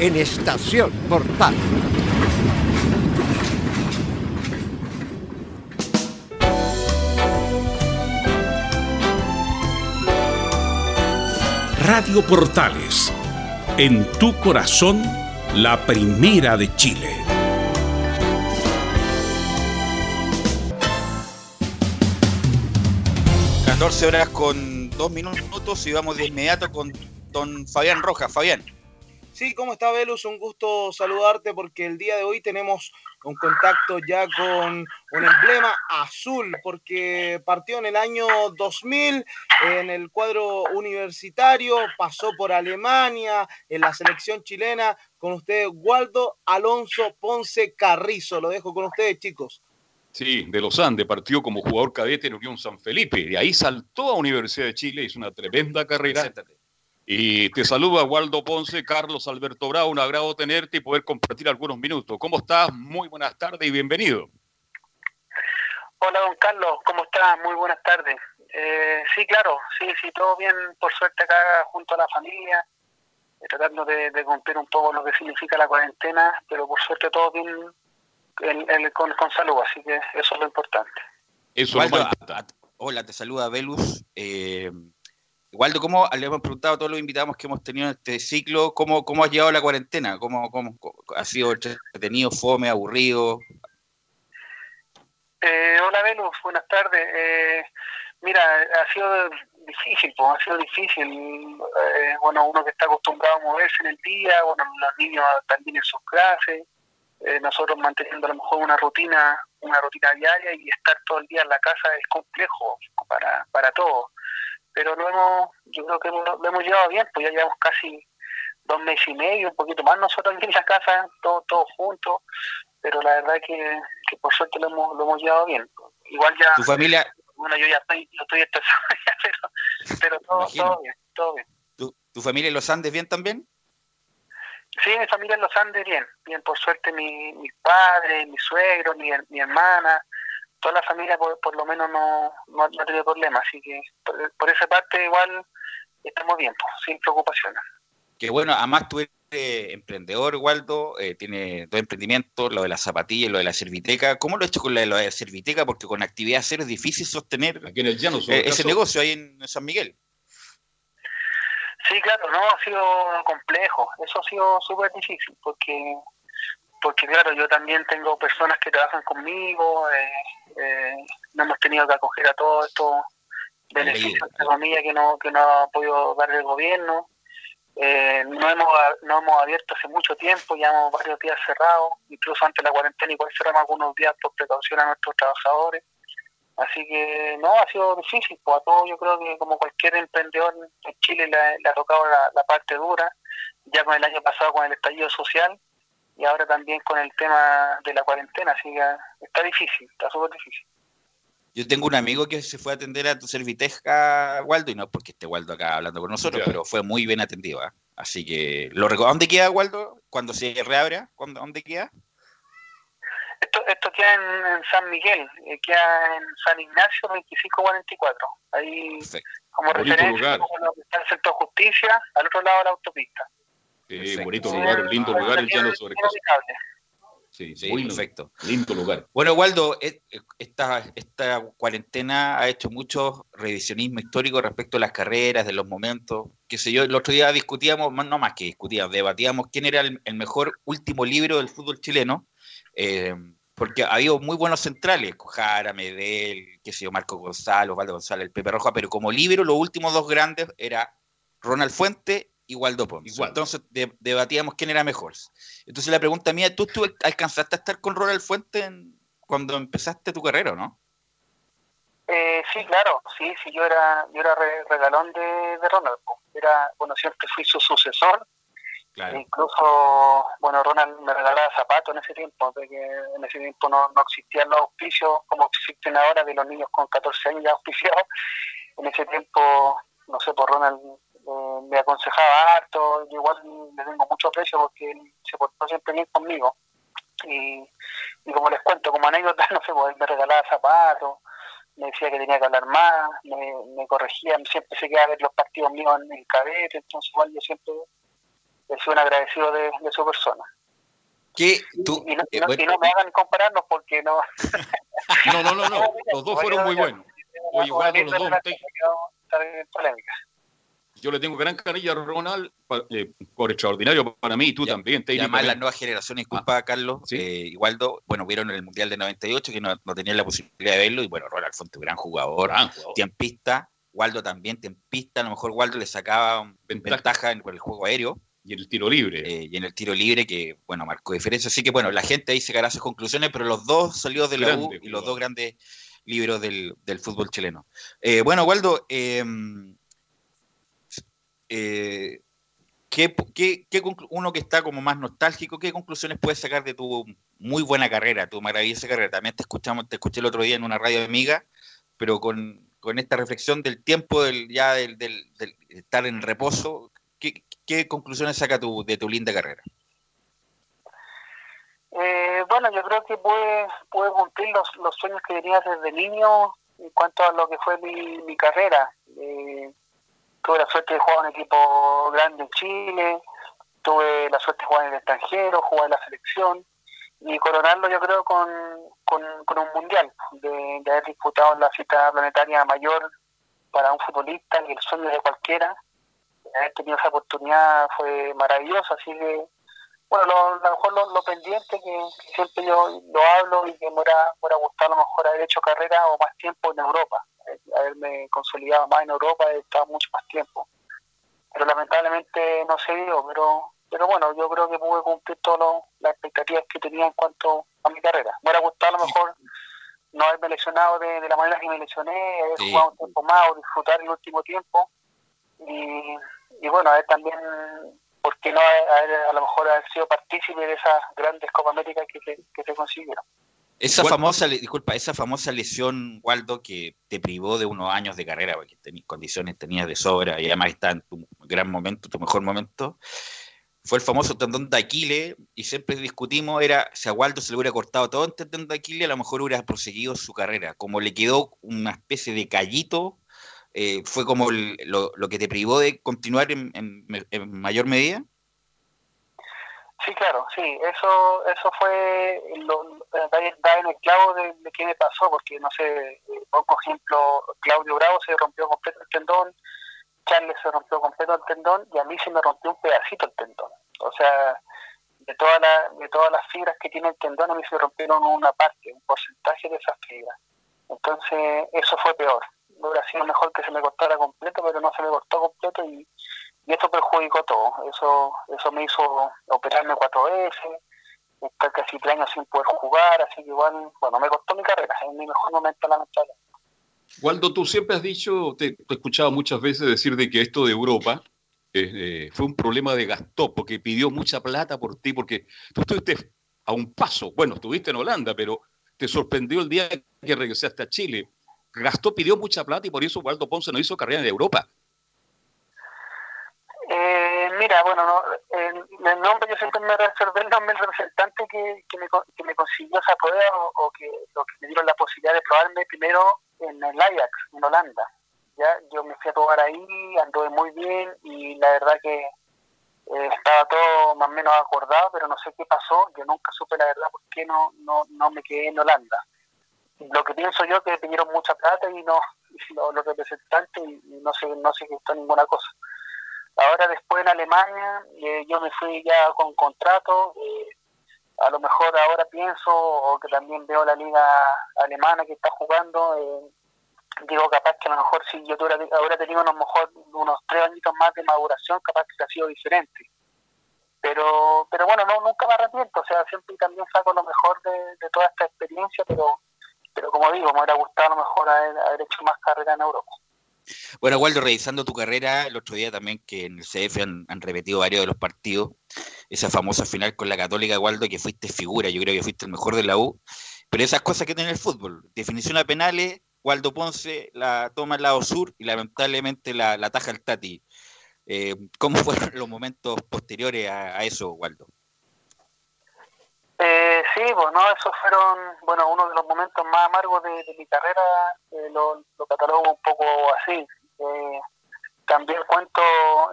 [0.00, 1.54] en Estación Portal.
[11.84, 13.12] Radio Portales,
[13.76, 15.02] en tu corazón,
[15.54, 17.16] la primera de Chile.
[23.66, 26.92] ...14 horas con 2 minutos y vamos de inmediato con
[27.32, 28.30] don Fabián Rojas.
[28.30, 28.62] Fabián.
[29.40, 30.26] Sí, ¿cómo está Velus?
[30.26, 32.92] Un gusto saludarte porque el día de hoy tenemos
[33.24, 38.26] un contacto ya con un emblema azul, porque partió en el año
[38.58, 39.24] 2000
[39.64, 47.16] en el cuadro universitario, pasó por Alemania, en la selección chilena, con usted Waldo Alonso
[47.18, 48.42] Ponce Carrizo.
[48.42, 49.62] Lo dejo con ustedes, chicos.
[50.12, 54.10] Sí, de los Andes, partió como jugador cadete en Unión San Felipe, de ahí saltó
[54.10, 56.30] a Universidad de Chile, hizo una tremenda carrera.
[57.12, 61.76] Y te saluda Waldo Ponce, Carlos Alberto Bravo, un agrado tenerte y poder compartir algunos
[61.76, 62.16] minutos.
[62.20, 62.72] ¿Cómo estás?
[62.72, 64.28] Muy buenas tardes y bienvenido.
[65.98, 67.36] Hola, don Carlos, ¿cómo estás?
[67.42, 68.14] Muy buenas tardes.
[68.54, 71.34] Eh, sí, claro, sí, sí, todo bien, por suerte acá
[71.72, 72.64] junto a la familia,
[73.40, 77.32] eh, tratando de, cumplir un poco lo que significa la cuarentena, pero por suerte todo
[77.32, 77.48] bien
[78.94, 81.02] con, salud, así que eso es lo importante.
[81.56, 81.76] Eso
[82.76, 84.04] Hola, te saluda Velus.
[84.14, 84.70] Eh,
[85.52, 88.72] Waldo, ¿cómo le hemos preguntado a todos los invitados que hemos tenido en este ciclo,
[88.72, 90.16] cómo, cómo has llevado la cuarentena?
[90.18, 90.78] ¿Cómo, cómo,
[91.16, 93.40] ha sido entretenido, fome, aburrido?
[95.40, 97.04] Eh, hola, Venus, buenas tardes.
[97.14, 97.64] Eh,
[98.20, 99.28] mira, ha sido
[99.66, 101.08] difícil, ha sido difícil.
[101.08, 105.76] Eh, bueno, uno que está acostumbrado a moverse en el día, bueno, los niños también
[105.76, 106.64] en sus clases.
[107.26, 111.26] eh, nosotros manteniendo a lo mejor una rutina, una rutina diaria y estar todo el
[111.26, 112.78] día en la casa es complejo
[113.08, 114.06] para, para todos.
[114.72, 118.06] Pero lo hemos, yo creo que lo, hemos llevado bien, pues ya llevamos casi
[118.64, 122.22] dos meses y medio, un poquito más nosotros aquí en la casa, todos todo juntos,
[122.80, 125.68] pero la verdad es que, que por suerte lo hemos, lo hemos llevado bien.
[126.04, 126.54] Igual ya...
[126.56, 127.12] ¿Tu familia?
[127.34, 128.78] Bueno, yo ya estoy, yo estoy estresado
[129.22, 131.46] pero, pero todo, todo bien, todo bien.
[131.76, 133.46] ¿Tu, ¿Tu familia en los Andes bien también?
[134.84, 138.94] Sí, mi familia en los Andes bien, bien, por suerte mi, mis padres, mi suegro,
[138.94, 140.04] mi, mi hermana,
[140.60, 143.80] toda la familia por, por lo menos no, no, no ha tenido problemas, así que
[144.04, 145.44] por, esa parte igual
[146.04, 147.62] estamos bien, pues, sin preocupaciones.
[148.18, 153.26] Que bueno, además tú eres emprendedor, Waldo, eh, tiene dos emprendimientos, lo de la zapatilla
[153.26, 154.16] y lo de la serviteca.
[154.18, 155.64] ¿Cómo lo has hecho con la, lo de la serviteca?
[155.64, 159.12] Porque con actividad cero es difícil sostener Aquí en el llano, eh, ese negocio ahí
[159.12, 159.96] en San Miguel.
[161.88, 165.96] Sí, claro, no, ha sido complejo, eso ha sido súper difícil, porque,
[166.82, 170.12] porque claro, yo también tengo personas que trabajan conmigo, eh,
[170.56, 170.96] eh,
[171.34, 173.02] no hemos tenido que acoger a todos estos
[173.72, 177.08] beneficios de economía que no, que no ha podido dar el gobierno.
[177.76, 178.68] Eh, no hemos
[179.02, 183.12] no hemos abierto hace mucho tiempo, llevamos varios días cerrados, incluso antes de la cuarentena
[183.12, 185.84] igual cerramos algunos días por precaución a nuestros trabajadores.
[186.56, 190.54] Así que no, ha sido difícil, pues a todos yo creo que como cualquier emprendedor
[190.84, 192.02] en Chile le, ha tocado
[192.34, 193.10] la, parte dura,
[193.64, 195.58] ya con el año pasado con el estallido social
[196.20, 200.30] y ahora también con el tema de la cuarentena, así que está difícil, está súper
[200.30, 200.66] difícil.
[201.54, 204.88] Yo tengo un amigo que se fue a atender a tu serviteja, Waldo, y no
[204.88, 207.60] porque esté Waldo acá hablando con nosotros, pero fue muy bien atendido.
[207.62, 207.72] ¿ah?
[207.96, 209.98] Así que, lo ¿dónde queda, Waldo?
[210.10, 211.90] Cuando se reabra, ¿dónde queda?
[213.40, 218.28] Esto, esto queda en, San Miguel, eh, queda en San Ignacio 2544.
[218.52, 218.98] Ahí,
[219.50, 223.26] como referencia, como está el centro de justicia, al otro lado de la autopista.
[223.90, 225.94] Sí, bonito lugar, lindo lugar, el llano sobre
[227.30, 228.32] Sí, sí muy perfecto.
[228.42, 229.08] Lindo lugar.
[229.14, 234.92] Bueno, Waldo, e, e, esta, esta cuarentena ha hecho mucho revisionismo histórico respecto a las
[234.92, 236.26] carreras, de los momentos.
[236.48, 240.00] Qué sé yo, el otro día discutíamos, no más que discutíamos, debatíamos quién era el,
[240.04, 242.26] el mejor último libro del fútbol chileno
[242.74, 243.14] eh,
[243.54, 248.26] porque ha habido muy buenos centrales, Cojara, Medel, qué sé yo, Marco González, Osvaldo González,
[248.26, 250.94] el Pepe Roja, pero como libro los últimos dos grandes era
[251.42, 253.18] Ronald Fuente y Waldo Pons.
[253.18, 255.12] Entonces debatíamos quién era mejor.
[255.66, 258.70] Entonces la pregunta mía, ¿tú, tú alcanzaste a estar con Ronald Fuente
[259.20, 260.78] cuando empezaste tu carrera, no?
[262.08, 264.34] Eh, sí, claro, sí, sí, yo era, yo era
[264.68, 265.98] regalón de, de Ronald.
[266.34, 268.26] Era, bueno, siempre fui su sucesor
[268.96, 272.76] Incluso, bueno, Ronald me regalaba zapatos en ese tiempo, porque
[273.16, 276.86] en ese tiempo no, no existían los auspicios como existen ahora de los niños con
[276.88, 278.02] 14 años ya auspiciados.
[278.76, 280.80] En ese tiempo, no sé, por pues Ronald
[281.30, 283.36] eh, me aconsejaba harto, yo igual
[283.76, 286.56] le tengo mucho aprecio porque él se portó siempre bien conmigo.
[287.24, 287.68] Y,
[288.24, 291.18] y como les cuento, como anécdota, no sé, pues él me regalaba zapatos,
[291.76, 295.22] me decía que tenía que hablar más, me, me corregía, siempre se quedaba a ver
[295.22, 297.74] los partidos míos en el cadete, entonces igual yo siempre
[298.84, 300.44] soy un agradecido de, su persona.
[301.34, 301.60] ¿Qué?
[301.84, 302.04] ¿Tú?
[302.06, 302.40] Y, no, eh,
[302.80, 304.20] me hagan compararnos porque no.
[305.32, 305.94] no, no, no, no.
[306.12, 307.06] Los dos fueron muy buenos.
[307.52, 308.30] Oye, los dos.
[311.00, 312.50] Yo le tengo gran cariño a Ronald,
[312.90, 315.04] eh, por extraordinario para mí y tú también.
[315.08, 317.16] Y además las nuevas generaciones, disculpa ah, Carlos, ¿sí?
[317.16, 320.78] eh, Igualdo, bueno, vieron el Mundial de 98 que no, no tenían la posibilidad de
[320.78, 322.94] verlo y bueno, Ronald fue un gran jugador, gran jugador.
[322.94, 327.86] tiempista, Waldo también tiempista, a lo mejor Waldo le sacaba ventaja, ventaja en el juego
[327.86, 329.22] aéreo, y en el tiro libre.
[329.24, 331.48] Eh, y en el tiro libre, que, bueno, marcó diferencia.
[331.48, 334.56] Así que, bueno, la gente ahí sacará sus conclusiones, pero los dos salió de la
[334.56, 335.54] U y los dos grandes
[336.04, 337.66] libros del, fútbol chileno.
[338.00, 339.76] Eh, bueno, Waldo, em,
[341.50, 342.22] eh,
[342.88, 343.14] ¿qué,
[344.08, 347.04] uno que está como más nostálgico, qué conclusiones puedes sacar de tu
[347.38, 349.10] muy buena carrera, tu maravillosa carrera?
[349.10, 351.44] También te escuchamos, te escuché el otro día en una radio amiga,
[351.96, 355.26] pero con, esta reflexión del tiempo del, ya del, del
[355.68, 359.62] estar en reposo, ¿qué, ¿qué conclusiones saca tu, de tu linda carrera?
[361.92, 366.52] Eh, bueno, yo creo que pude, pude cumplir los, los, sueños que tenía desde niño
[366.78, 368.90] en cuanto a lo que fue mi, mi carrera.
[369.16, 369.72] Eh,
[370.42, 373.22] tuve la suerte de jugar en un equipo grande en Chile,
[373.82, 376.66] tuve la suerte de jugar en el extranjero, jugar en la selección
[377.20, 378.48] y coronarlo yo creo con,
[379.04, 383.10] con, un mundial, de, haber disputado la cita planetaria mayor
[383.70, 385.76] para un futbolista y el sueño de cualquiera
[386.58, 389.46] haber tenido esa oportunidad fue maravilloso, así que,
[390.08, 393.94] bueno, lo, a lo mejor lo, pendiente que, siempre yo lo hablo y que me
[393.94, 397.24] hubiera, gustado a lo mejor haber hecho carrera o más tiempo en Europa,
[397.76, 400.68] haberme consolidado más en Europa, he estado mucho más tiempo.
[401.52, 406.12] Pero lamentablemente no se dio, pero pero bueno, yo creo que pude cumplir todas las
[406.12, 408.30] expectativas que tenía en cuanto a mi carrera.
[408.42, 409.34] Me hubiera gustado a lo mejor
[410.12, 413.54] no haberme lesionado de, la manera que me lesioné, haber jugado un tiempo más o
[413.56, 414.90] disfrutar el último tiempo.
[415.66, 416.16] Y,
[416.62, 417.36] y bueno, a ver también,
[418.22, 422.02] ¿por qué no haber, a lo mejor haber sido partícipe de esas grandes Copa América
[422.06, 423.24] que se, que se consiguieron?
[423.80, 428.54] Esa famosa, disculpa, esa famosa lesión, Waldo, que te privó de unos años de carrera,
[428.54, 432.42] porque tenías condiciones tenías de sobra y además está en tu gran momento, tu mejor
[432.42, 432.98] momento,
[433.82, 437.56] fue el famoso tendón de Aquiles y siempre discutimos, era si a Waldo se le
[437.56, 440.74] hubiera cortado todo el tendón de Aquiles, a lo mejor hubiera proseguido su carrera.
[440.74, 443.18] Como le quedó una especie de callito,
[443.72, 448.22] eh, fue como lo, que te privó de continuar en, en mayor medida.
[450.04, 453.38] Sí, claro, sí, eso eso fue, lo, da
[453.78, 458.18] en el clavo de, qué me pasó, porque no sé, eh, pongo ejemplo, Claudio Bravo
[458.24, 459.54] se rompió completo el tendón,
[460.24, 463.32] Charles se rompió completo el tendón y a mí se me rompió un pedacito el
[463.32, 463.70] tendón.
[464.00, 464.58] O sea,
[465.18, 468.22] de, toda la, de todas las fibras que tiene el tendón, a mí se rompieron
[468.24, 470.38] una parte, un porcentaje de esas fibras.
[470.88, 472.42] Entonces, eso fue peor.
[472.78, 476.08] Hubiera sido mejor que se me cortara completo, pero no se me cortó completo y
[476.66, 477.72] y esto perjudicó todo.
[477.90, 480.80] Eso eso me hizo operarme cuatro veces,
[481.40, 484.94] estar casi tres años sin poder jugar, así que igual, bueno, me costó mi carrera,
[485.06, 486.32] en mi mejor momento lamentable.
[487.22, 490.72] Waldo, tú siempre has dicho, te, he escuchado muchas veces decir de que esto de
[490.72, 491.22] Europa
[491.72, 496.30] eh, fue un problema de Gastó, porque pidió mucha plata por ti, porque tú estuviste
[496.64, 498.60] a un paso, bueno, estuviste en Holanda, pero
[498.96, 501.30] te sorprendió el día que regresaste a Chile.
[501.72, 504.68] Gastó pidió mucha plata y por eso Waldo Ponce no hizo carrera en Europa.
[506.92, 511.84] Eh, mira, bueno, no, el nombre yo siempre me reservé el nombre del representante que,
[511.88, 514.10] que, me, que me consiguió esa poder o, que,
[514.60, 518.02] me dieron la posibilidad de probarme primero en el Ajax, en Holanda.
[518.56, 523.30] ya Yo me fui a probar ahí, anduve muy bien y la verdad que eh,
[523.36, 526.10] estaba todo más o menos acordado, pero no sé qué pasó.
[526.18, 529.24] Yo nunca supe la verdad por qué no, no, no me quedé en Holanda.
[530.00, 532.18] Lo que pienso yo es que pidieron mucha plata y no
[532.94, 535.68] los, representantes y, no se, no se gestó ninguna cosa.
[536.60, 540.68] Ahora después en Alemania eh, yo me fui ya con contrato, eh,
[541.38, 544.28] a lo mejor ahora pienso, o que también veo la liga
[544.76, 546.52] alemana que está jugando, eh,
[547.26, 548.56] digo capaz que a lo mejor si yo
[548.92, 553.10] ahora tenido unos, mejor, unos tres añitos más de maduración, capaz que ha sido diferente.
[554.02, 558.10] Pero pero bueno, no nunca me arrepiento, o sea, siempre también saco lo mejor de,
[558.10, 559.40] toda esta experiencia, pero
[559.94, 563.12] pero como digo, me hubiera gustado a lo mejor haber hecho más carrera en Europa.
[564.00, 567.80] Bueno, Waldo, revisando tu carrera, el otro día también que en el CF han, repetido
[567.80, 568.70] varios de los partidos,
[569.28, 572.52] esa famosa final con la Católica, Waldo, que fuiste figura, yo creo que fuiste el
[572.52, 573.20] mejor de la U,
[573.70, 578.02] pero esas cosas que tiene el fútbol, definición a penales, Waldo Ponce la toma al
[578.02, 580.62] lado sur y lamentablemente la, la taja el Tati.
[581.26, 584.66] Eh, ¿Cómo fueron los momentos posteriores a, eso, Waldo?
[586.62, 591.02] Eh, sí, bueno, esos fueron, bueno, uno de los momentos más amargos de, mi carrera,
[591.52, 593.04] eh, lo, lo, catalogo un poco
[593.38, 593.66] así.
[593.98, 594.40] Eh,
[595.06, 595.80] también cuento,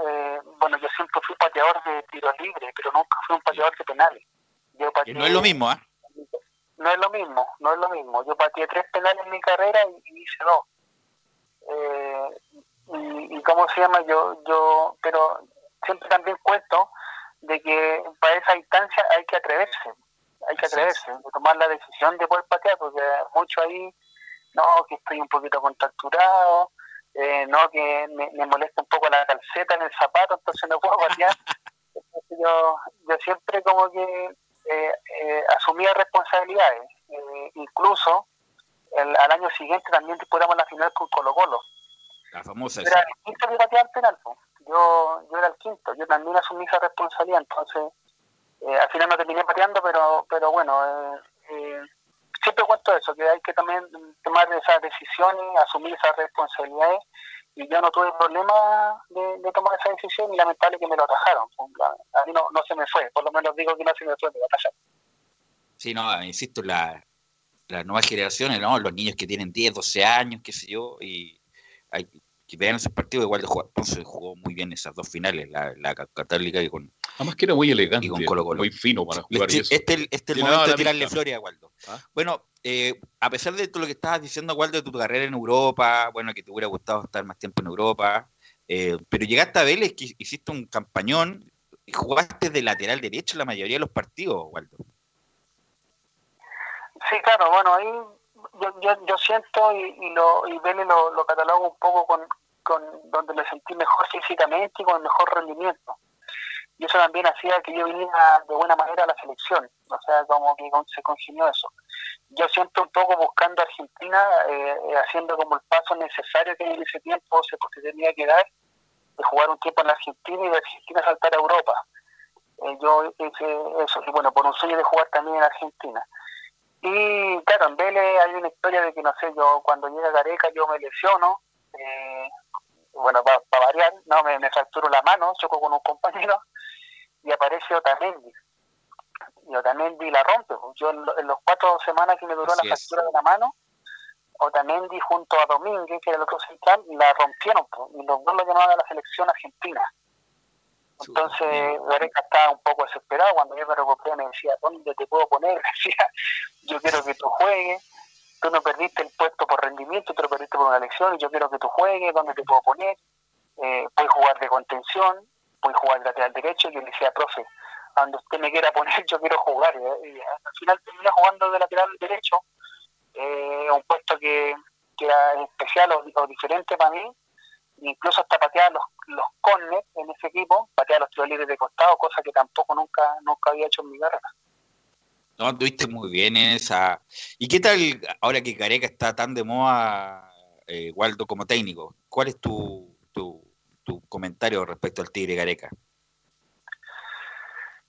[0.06, 3.86] eh, bueno, yo siempre fui pateador de tiros libres, pero nunca fui un pateador de
[3.86, 4.24] penales.
[4.74, 5.80] Yo no es lo mismo, ¿ah?
[6.76, 8.26] No es lo mismo, no es lo mismo.
[8.26, 10.66] Yo pateé tres penales en mi carrera y, hice dos.
[11.72, 12.30] Eh,
[12.96, 15.40] y, y, cómo se llama, yo, yo, pero
[15.86, 16.90] siempre también cuento
[17.40, 19.94] de que para esa instancia hay que atreverse
[20.50, 23.02] hay que atreverse, de tomar la decisión de poder patear, porque
[23.36, 23.93] mucho ahí,
[24.54, 26.72] no, que estoy un poquito contracturado,
[27.14, 30.98] eh, no, que me, molesta un poco la calceta en el zapato, entonces no puedo
[31.10, 31.36] patear.
[32.30, 32.76] yo,
[33.10, 34.36] yo siempre como que
[34.70, 34.91] eh,
[35.22, 38.28] eh, asumía responsabilidades, eh, incluso
[38.91, 41.60] el, al año siguiente también disputamos la final con Colo Colo.
[42.34, 42.82] La famosa.
[42.82, 44.18] Yo era el quinto que pateaba penal,
[44.68, 47.84] yo, yo era el quinto, yo también asumí esa responsabilidad, entonces
[48.68, 51.20] eh, al final no terminé pateando, pero, pero bueno, eh,
[51.51, 51.82] eh,
[52.43, 53.82] siempre cuento eso, que hay que también
[54.24, 56.99] tomar esas decisiones, asumir esas responsabilidades,
[57.55, 61.47] y yo no tuve problema de, tomar esa decisión y lamentable que me lo atajaron.
[61.57, 64.15] A mí no, no se me fue, por lo menos digo que no se me
[64.20, 64.78] fue, me lo atajaron.
[65.78, 67.01] Sí, no, insisto, la,
[67.70, 68.78] las nuevas generaciones, ¿no?
[68.80, 71.39] los niños que tienen 10, 12 años, qué sé yo, y
[71.91, 72.07] hay,
[72.48, 73.68] que vean esos partidos, igual de jugar.
[73.68, 76.91] Entonces jugó muy bien esas dos finales, la, la Católica y con.
[77.16, 78.58] Además que era muy elegante, con Colo -Colo.
[78.58, 79.50] muy fino para jugar.
[79.50, 81.72] Este, este, este es el momento de tirarle flores a Waldo.
[81.88, 82.00] ¿Ah?
[82.14, 85.34] Bueno, eh, a pesar de todo lo que estabas diciendo, Waldo, de tu carrera en
[85.34, 88.30] Europa, bueno, que te hubiera gustado estar más tiempo en Europa,
[88.68, 91.52] eh, pero llegaste a Vélez, que hiciste un campañón
[91.86, 94.78] y jugaste de lateral derecho la mayoría de los partidos, Waldo.
[97.10, 98.16] Sí, claro, bueno, ahí
[98.62, 102.28] yo, yo, yo siento y, y, lo, y Vélez lo, lo catalogo un poco con,
[102.64, 105.95] con donde me sentí mejor físicamente y con mejor rendimiento.
[106.78, 110.26] y eso también hacía que yo viniera de buena manera a la selección, o sea,
[110.26, 111.72] como que se congenió eso.
[112.30, 116.82] Yo siempre un poco buscando a Argentina, eh, haciendo como el paso necesario que en
[116.82, 118.45] ese tiempo se, se tenía que dar,
[119.18, 121.74] de jugar un tiempo en la Argentina y de Argentina saltar a Europa.
[122.64, 126.05] Eh, yo hice eso, y bueno, por un sueño de jugar también en Argentina.
[126.82, 130.50] Y claro, en Vélez hay una historia de que, no sé, yo cuando llega Gareca
[130.56, 131.42] yo me lesiono,
[131.74, 132.30] eh,
[132.94, 136.40] bueno, para variar, no, me, me fracturo la mano, choco con un compañero
[137.24, 138.32] y aparece Otamendi.
[139.50, 140.56] Y Otamendi la rompe.
[140.76, 143.56] Yo en, los cuatro semanas que me duró la fractura de la mano,
[144.40, 147.68] Otamendi junto a Domínguez, que era el otro central, la rompieron.
[147.96, 149.82] Y los dos lo llamaban a la selección argentina.
[151.06, 153.34] Entonces, Gareca estaba un poco desesperado.
[153.36, 155.54] Cuando yo me recuperé, me decía, ¿dónde te puedo poner?
[155.64, 156.08] Me decía,
[156.64, 157.84] yo quiero que tú juegues.
[158.41, 161.30] Tú no perdiste el puesto por rendimiento, tú lo perdiste por una elección y yo
[161.30, 162.14] quiero que tú juegues.
[162.14, 162.95] ¿Dónde te puedo poner?
[163.64, 165.28] Eh, puedes jugar de contención,
[165.60, 166.70] puedes jugar de lateral derecho.
[166.70, 167.45] Y yo le decía, profe,
[167.95, 169.76] cuando usted me quiera poner, yo quiero jugar.
[169.76, 172.39] Y, al final terminé jugando de lateral derecho,
[173.14, 174.56] eh, un puesto que,
[174.98, 177.16] que era especial o diferente para mí
[177.82, 181.98] incluso hasta patear los, los corners en ese equipo, patear los tiros libres de costado,
[181.98, 184.34] cosa que tampoco nunca, nunca había hecho en mi carrera.
[185.38, 187.02] No, estuviste muy bien en esa.
[187.38, 187.78] ¿Y qué tal
[188.22, 190.32] ahora que Careca está tan de moda,
[190.66, 191.96] eh, Waldo, como técnico?
[192.10, 193.44] ¿Cuál es tu, tu,
[194.10, 195.70] comentario respecto al Tigre Careca?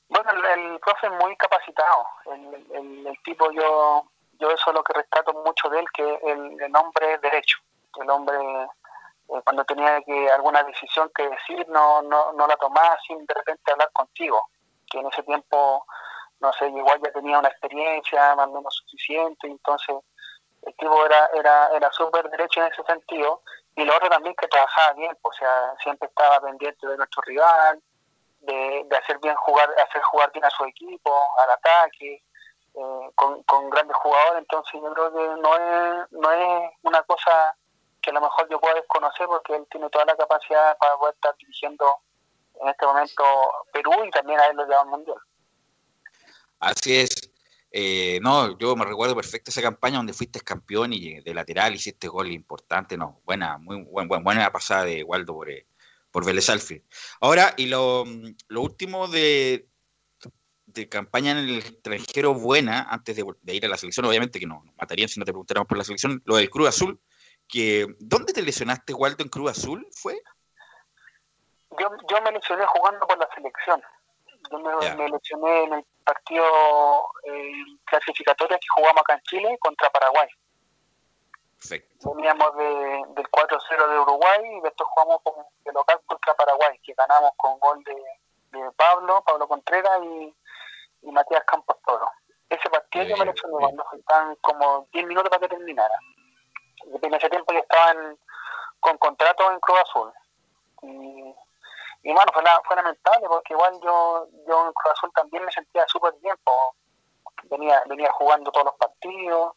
[0.09, 2.07] Bueno, el, profe es muy capacitado.
[2.27, 4.05] El, el, tipo, yo
[4.39, 7.59] yo eso es lo que rescato mucho de él, que el, el hombre es derecho.
[8.01, 8.37] El hombre
[9.29, 13.35] eh, cuando tenía que alguna decisión que decir, no, no, no la tomaba sin de
[13.35, 14.41] repente hablar contigo,
[14.91, 15.85] que en ese tiempo,
[16.41, 19.97] no sé, igual ya tenía una experiencia más o menos suficiente, entonces
[20.63, 23.43] el tipo era, era, era súper derecho en ese sentido,
[23.77, 27.83] y lo otro también que trabajaba bien, o sea, siempre estaba pendiente de nuestro rival,
[28.41, 31.13] de, de hacer bien jugar, hacer jugar bien a su equipo,
[31.45, 32.23] al ataque,
[32.75, 37.57] eh, con, con grandes jugadores, entonces yo creo que no es, no es una cosa
[38.09, 41.15] que a lo mejor yo puedo desconocer porque él tiene toda la capacidad para poder
[41.15, 41.85] estar dirigiendo
[42.63, 43.25] en este momento
[43.73, 45.19] Perú y también a él lo lleva al Mundial.
[46.61, 47.31] Así es.
[47.71, 52.09] Eh, no, yo me recuerdo perfecto esa campaña donde fuiste campeón y de lateral hiciste
[52.09, 55.67] gol importante, no, buena, muy buen, buena pasada de Waldo por, eh,
[56.11, 56.49] por Vélez
[57.21, 58.07] Ahora, y lo,
[58.49, 59.69] lo último de,
[60.65, 64.63] de campaña en el extranjero buena, antes de, ir a la selección, obviamente que no,
[64.65, 66.99] nos matarían si no te preguntáramos por la selección, lo del Cruz Azul,
[67.49, 69.87] que ¿dónde te lesionaste, Waldo, en Cruz Azul?
[69.93, 70.21] ¿Fue?
[71.79, 73.83] Yo, yo me lesioné jugando por la selección.
[74.51, 76.45] Yo me, lesioné en el partido
[77.25, 77.53] eh,
[77.85, 80.29] clasificatorio que jugamos acá en Chile contra Paraguay.
[81.59, 82.15] Perfecto.
[82.15, 85.21] Veníamos de, del 4-0 de Uruguay y después jugamos
[85.65, 87.97] de local contra Paraguay, que ganamos con gol de,
[88.59, 90.35] de Pablo, Pablo Contreras y,
[91.03, 92.09] y Matías Campos Toro.
[92.49, 95.99] Ese partido yo me lesioné cuando faltaban como 10 minutos para que terminara
[97.03, 97.95] en ese tiempo yo estaba
[98.81, 100.13] con contrato en Cruz Azul.
[100.83, 101.35] Y,
[102.03, 105.85] y bueno, fue, fue lamentable porque igual yo, yo en Cruz Azul también me sentía
[105.89, 106.37] súper bien.
[107.45, 109.53] Venía, venía jugando todos los partidos,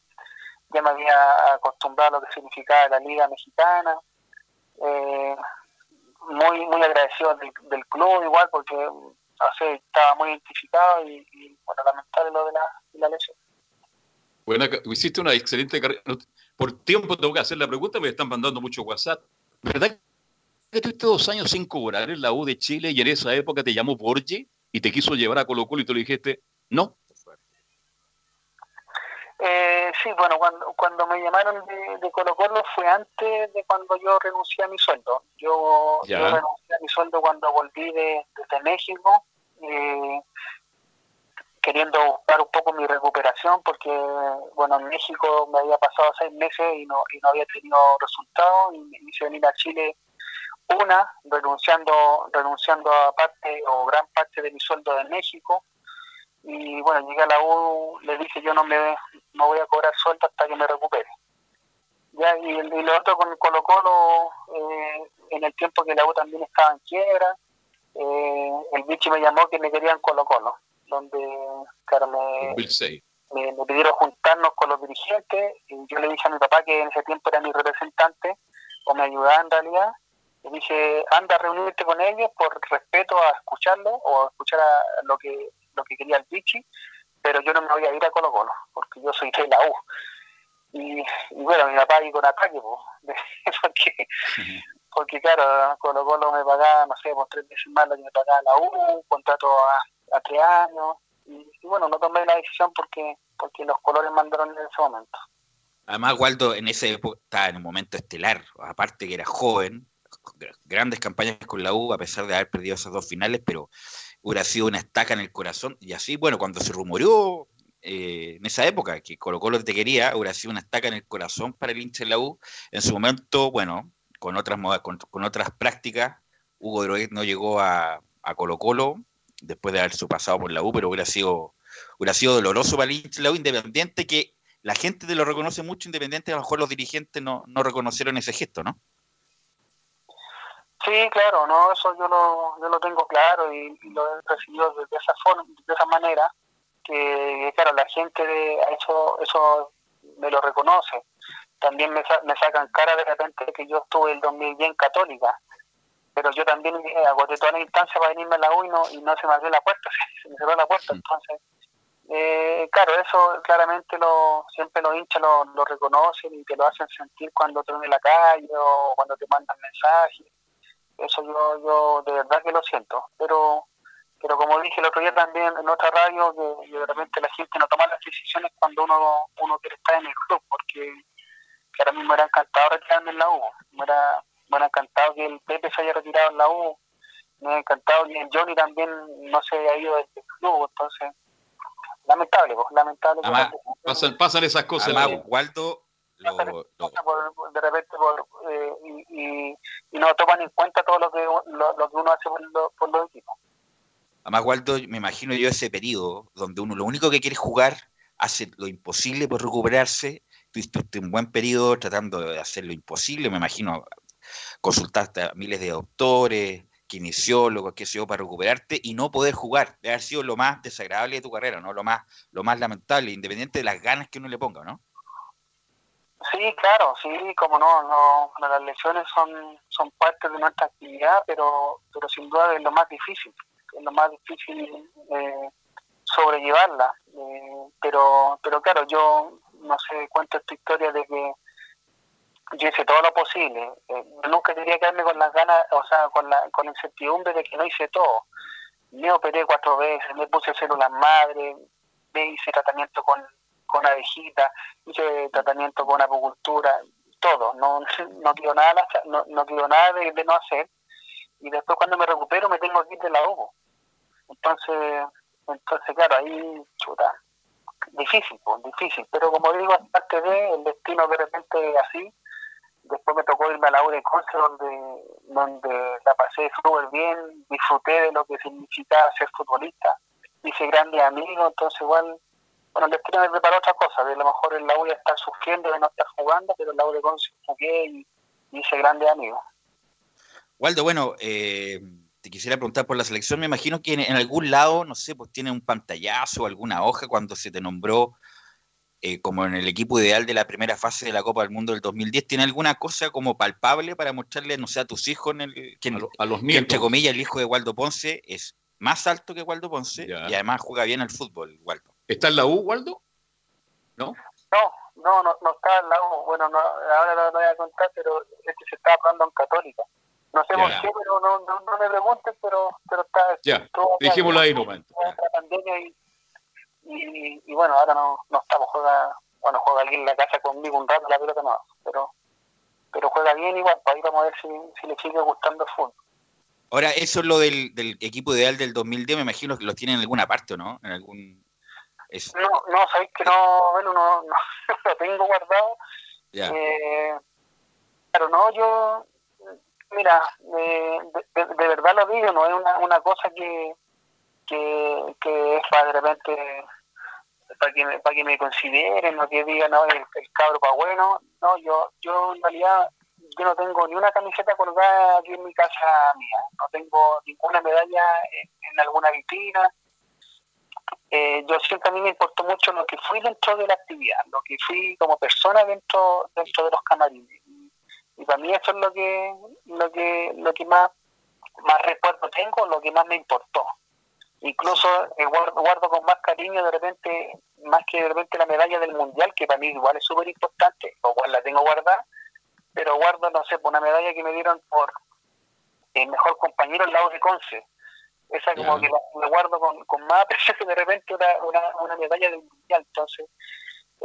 [0.69, 3.99] ya me había acostumbrado a lo que significaba la Liga Mexicana.
[4.83, 5.35] Eh,
[6.29, 8.75] muy muy agradecido del, club igual porque
[9.59, 12.61] estaba muy identificado y, bueno, lamentable lo de la,
[12.93, 13.35] la lesión.
[14.45, 16.01] Bueno, hiciste una excelente carrera
[16.61, 19.19] por tiempo tengo que hacer la pregunta, me están mandando mucho WhatsApp.
[19.63, 19.97] ¿Verdad
[20.69, 23.63] que estuviste dos años sin cobrar en la U de Chile y en esa época
[23.63, 26.39] te llamó Borgi y te quiso llevar a Colo Colo y tú le dijiste
[26.69, 26.95] no?
[29.39, 34.19] Eh, sí, bueno, cuando, cuando me llamaron de, Colo Colo fue antes de cuando yo
[34.19, 35.23] renuncié a mi sueldo.
[35.39, 39.25] Yo, renuncié a mi sueldo cuando volví de, desde México.
[39.63, 40.21] Eh,
[41.61, 43.89] queriendo buscar un poco mi recuperación porque,
[44.55, 48.73] bueno, en México me había pasado seis meses y no, y no había tenido resultados
[48.73, 49.95] y me hice venir a Chile
[50.81, 55.63] una, renunciando, renunciando a parte o gran parte de mi sueldo de México
[56.43, 58.95] y bueno, llegué a la U, le dije yo no me
[59.33, 61.09] no voy a cobrar sueldo hasta que me recupere.
[62.13, 66.13] Ya, y, y lo otro con Colo Colo, eh, en el tiempo que la U
[66.13, 67.37] también estaba en quiebra,
[67.95, 70.55] eh, el bicho me llamó que me querían Colo Colo
[70.91, 71.17] donde
[71.85, 72.53] claro, me,
[73.33, 76.89] me, pidieron juntarnos con los dirigentes y yo le dije a mi papá que en
[76.89, 78.37] ese tiempo era mi representante
[78.85, 79.91] o me ayudaba en realidad.
[80.43, 84.83] Le dije anda a reunirte con ellos por respeto a escucharlo o a escuchar a
[85.03, 86.63] lo que lo que quería el Vichy
[87.21, 89.57] pero yo no me voy a ir a Colo Colo porque yo soy de la
[89.67, 89.73] U
[90.73, 92.59] y, bueno mi papá ahí con ataque
[93.61, 94.07] porque,
[94.95, 98.11] porque claro, Colo Colo me pagaba, no sé, por tres veces más lo que me
[98.11, 100.95] pagaba la U, contrato a, a tres años,
[101.25, 105.17] y, bueno, no tomé la decisión porque porque los colores mandaron en ese momento.
[105.87, 109.87] Además, Waldo en ese estaba en un momento estelar, aparte que era joven,
[110.65, 113.69] grandes campañas con la U, a pesar de haber perdido esas dos finales, pero
[114.21, 115.75] hubiera sido una estaca en el corazón.
[115.79, 117.47] Y así, bueno, cuando se rumoreó
[117.81, 121.07] eh, en esa época que Colo Colo te quería, hubiera sido una estaca en el
[121.07, 122.39] corazón para el hincha de la U.
[122.71, 126.17] En su momento, bueno, con otras con, con otras prácticas,
[126.59, 128.97] Hugo Droguet no llegó a, a Colo Colo
[129.41, 131.53] después de haber su pasado por la U, pero hubiera sido,
[131.97, 135.89] hubiera sido doloroso para el la U independiente que la gente te lo reconoce mucho,
[135.89, 138.77] independiente, a lo mejor los dirigentes no, no reconocieron ese gesto, ¿no?
[140.83, 144.83] Sí, claro, no, eso yo lo, yo lo tengo claro y, lo he recibido de,
[144.97, 146.31] esa forma, de esa manera,
[146.83, 149.73] que claro, la gente de eso, eso
[150.17, 151.03] me lo reconoce.
[151.59, 155.39] También me, me sacan cara de repente que yo estuve el 2010 en Católica,
[156.13, 158.83] pero yo también eh, agoté toda la instancia para venirme a la U y no,
[158.91, 159.89] y no se me abrió la puerta,
[160.23, 161.41] se me cerró la puerta, entonces
[162.13, 166.85] eh, claro, eso claramente lo, siempre los hinchas lo, lo, reconocen y te lo hacen
[166.89, 170.27] sentir cuando te ven en la calle o cuando te mandan mensajes.
[170.97, 173.05] Eso yo, yo de verdad que lo siento.
[173.17, 173.65] Pero
[174.21, 177.57] pero como dije el otro día también en otra radio, que, de repente la gente
[177.57, 180.93] no toma las decisiones cuando uno uno quiere estar en el club, porque
[181.73, 183.41] que ahora mismo era encantado retirarme en la U.
[183.71, 186.77] Me era, me era encantado que el Pepe se haya retirado en la U.
[187.39, 188.89] Me ha encantado que el Johnny también
[189.31, 190.07] no se haya ido del
[190.39, 190.69] club.
[190.69, 191.11] Entonces
[192.07, 193.21] lamentable, pues, lamentable.
[193.23, 193.51] Además,
[193.83, 194.95] pasan, pasan esas cosas.
[194.95, 195.83] Además, Waldo,
[196.17, 196.91] lo, lo...
[197.03, 199.55] Por, de repente por, eh, y, y,
[199.91, 202.71] y, no toman en cuenta todo lo que, lo, lo que uno hace por, lo,
[202.77, 203.35] por los equipos.
[204.23, 207.75] Además, Waldo, me imagino yo ese periodo donde uno lo único que quiere jugar
[208.17, 210.23] hace lo imposible por recuperarse.
[210.51, 213.85] Tuviste un buen periodo tratando de hacer lo imposible, me imagino.
[214.61, 219.77] Consultaste a miles de doctores, kinesiólogos, qué sé yo, para recuperarte y no poder jugar.
[219.81, 221.73] Debe haber sido lo más desagradable de tu carrera, ¿no?
[221.73, 222.01] Lo más,
[222.31, 224.81] lo más lamentable, independiente de las ganas que uno le ponga, ¿no?
[226.29, 231.81] Sí, claro, sí, como no, no, las lesiones son, son parte de nuestra actividad, pero,
[231.91, 233.33] pero sin duda es lo más difícil,
[233.73, 235.49] es lo más difícil eh,
[236.03, 236.93] sobrellevarla.
[237.07, 241.33] Eh, pero, pero claro, yo no sé, cuento esta historia de que
[242.53, 243.71] yo hice todo lo posible.
[243.87, 247.57] Eh, nunca quería quedarme con las ganas, o sea, con la, con incertidumbre de que
[247.57, 248.25] no hice todo.
[248.91, 251.55] Me operé cuatro veces, me puse células madre,
[252.13, 253.25] me hice tratamiento con,
[253.65, 254.51] con abejita,
[254.85, 256.81] hice tratamiento con apicultura,
[257.19, 257.53] todo.
[257.53, 257.79] No,
[258.23, 260.69] no quiero nada, no, no quiero nada de, de, no hacer.
[261.39, 263.49] Y después cuando me recupero me tengo que ir de la U.
[264.29, 265.05] Entonces,
[265.47, 267.13] entonces claro, ahí, chuta,
[267.93, 269.07] difícil, pues, difícil.
[269.11, 272.13] Pero como digo, aparte de el destino de repente así,
[272.83, 275.69] después me tocó irme a la de Conce donde, donde
[276.05, 279.97] la pasé súper bien, disfruté de lo que significaba ser futbolista,
[280.43, 282.17] hice grandes amigos, entonces igual,
[282.73, 285.79] bueno, el destino me preparó otra cosa, de lo mejor en la estar sufriendo de
[285.79, 288.07] no estar jugando, pero en la de Conce jugué y,
[288.51, 289.39] y hice grandes amigos.
[290.57, 291.79] Waldo, bueno, eh,
[292.21, 295.15] te quisiera preguntar por la selección, me imagino que en, en algún lado, no sé,
[295.15, 298.13] pues tiene un pantallazo, alguna hoja cuando se te nombró
[299.03, 301.73] eh, como en el equipo ideal de la primera fase de la Copa del Mundo
[301.73, 305.41] del 2010, ¿tiene alguna cosa como palpable para mostrarle, no sé, a tus hijos, en
[305.41, 308.55] el, que, a, lo, a los que entre comillas, el hijo de Waldo Ponce es
[308.77, 310.29] más alto que Waldo Ponce ya.
[310.29, 311.95] y además juega bien al fútbol, Waldo?
[312.07, 313.01] ¿Está en la U, Waldo?
[313.95, 314.13] ¿No?
[314.51, 316.25] No, no, no, no está en la U.
[316.25, 319.83] Bueno, no, ahora no lo voy a contar, pero este se está hablando en Católica.
[320.33, 320.63] No sé ya.
[320.63, 323.39] por qué, pero no, no, no, me pregunten, pero, pero está...
[323.43, 324.79] Ya, dijémoslo ahí nomás.
[325.03, 325.95] La pandemia y
[326.83, 330.77] y, y, bueno, ahora no, no estamos, juega, bueno, juega alguien en la casa conmigo
[330.77, 332.11] un rato, la pelota no, pero
[332.91, 334.47] pero juega bien igual, para ir a ver si,
[334.79, 335.93] si le sigue gustando el fútbol.
[336.71, 339.95] Ahora, eso es lo del, del equipo ideal del 2010, me imagino que lo tienen
[339.95, 340.79] en alguna parte, ¿no?
[340.83, 341.45] En algún...
[342.09, 342.33] Es...
[342.35, 344.35] No, no, sabéis que no, bueno, no, no,
[344.85, 345.77] lo tengo guardado.
[346.31, 346.49] Ya.
[346.49, 347.15] Eh,
[348.11, 349.05] pero no, yo,
[349.91, 350.21] mira,
[350.57, 353.73] eh, de, de, de, verdad lo digo, no es una, una cosa que,
[354.47, 356.65] que, que es para de repente
[357.59, 360.73] para que, me, para que me consideren o que digan no el, el cabro para
[360.75, 362.89] bueno no yo yo en realidad
[363.37, 366.37] yo no tengo ni una camiseta colgada aquí en mi casa mía.
[366.59, 369.73] No tengo ninguna medalla en, en alguna vitrina.
[371.09, 374.17] Eh, yo siempre a mí me importó mucho lo que fui dentro de la actividad
[374.31, 377.41] lo que fui como persona dentro dentro de los camarines.
[377.45, 377.71] Y,
[378.17, 379.33] y para mí eso es lo que
[379.65, 380.89] lo que lo que más
[381.63, 383.65] más recuerdo tengo lo que más me importó
[384.41, 384.87] incluso
[385.17, 388.93] eh, guardo, guardo, con más cariño de repente, más que de repente la medalla del
[388.93, 392.05] mundial, que para mí igual es súper importante, o cual la tengo guardada,
[392.73, 394.91] pero guardo, no sé, por una medalla que me dieron por
[395.93, 397.65] el mejor compañero al lado de Conce.
[398.29, 401.61] Esa como que la, la guardo con, con más aprecio que de repente una, una,
[401.81, 402.81] una medalla de un mundial.
[402.87, 403.27] Entonces,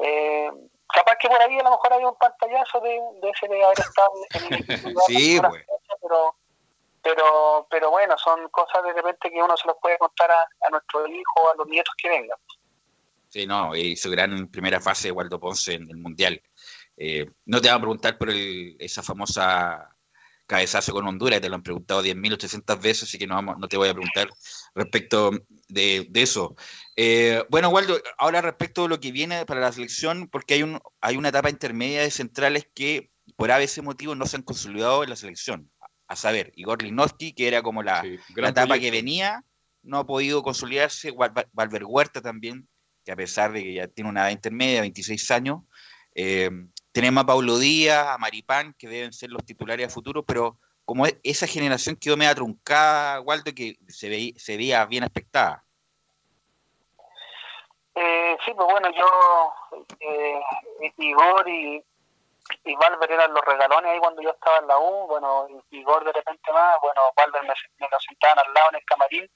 [0.03, 0.51] eh,
[0.93, 3.79] capaz que por ahí a lo mejor había un pantallazo de, de ese de haber
[3.79, 5.01] estado en el equipo.
[5.07, 5.65] Sí, Una pues.
[6.03, 6.35] pero,
[7.07, 10.71] pero, pero bueno, son cosas de repente que uno se los puede contar a, a
[10.71, 12.39] nuestro hijo, a los nietos que vengan.
[13.29, 16.43] Sí, no, hizo gran primera fase de Waldo Ponce en el Mundial.
[16.97, 19.89] Eh, no te van a preguntar por el, esa famosa
[20.47, 23.77] cabezazo con Honduras, te lo han preguntado 10.800 veces, así que no, vamos, no te
[23.77, 24.29] voy a preguntar
[24.75, 25.31] respecto
[25.69, 26.57] de, de eso.
[26.97, 30.81] Eh, bueno, Waldo, ahora respecto de lo que viene para la selección, porque hay, un,
[31.01, 35.11] hay una etapa intermedia de centrales que por ABC motivo no se han consolidado en
[35.11, 35.71] la selección.
[36.09, 38.03] A saber, Igor Linovsky, que era como la,
[38.37, 38.81] la etapa proyecto.
[38.81, 39.43] que venía,
[39.83, 41.11] no ha podido consolidarse.
[41.11, 42.69] Val- Val- Valver Huerta también,
[43.05, 45.63] que a pesar de que ya tiene una edad intermedia, 26 años,
[46.15, 46.51] eh,
[46.93, 51.07] tenemos a Paulo Díaz, a Maripán, que deben ser los titulares a futuro, pero como
[51.07, 55.65] e- esa generación quedó media truncada, Waldo, que se, veía, se veía bien expectada.
[57.95, 60.41] Eh, sí, pues bueno, yo, eh,
[60.99, 61.83] Igor y,
[62.65, 66.05] y Valver eran los regalones ahí cuando yo estaba en la U, bueno, y- Igor
[66.05, 69.31] de repente más, bueno, Valver me, me lo sentaban al lado en el camarín,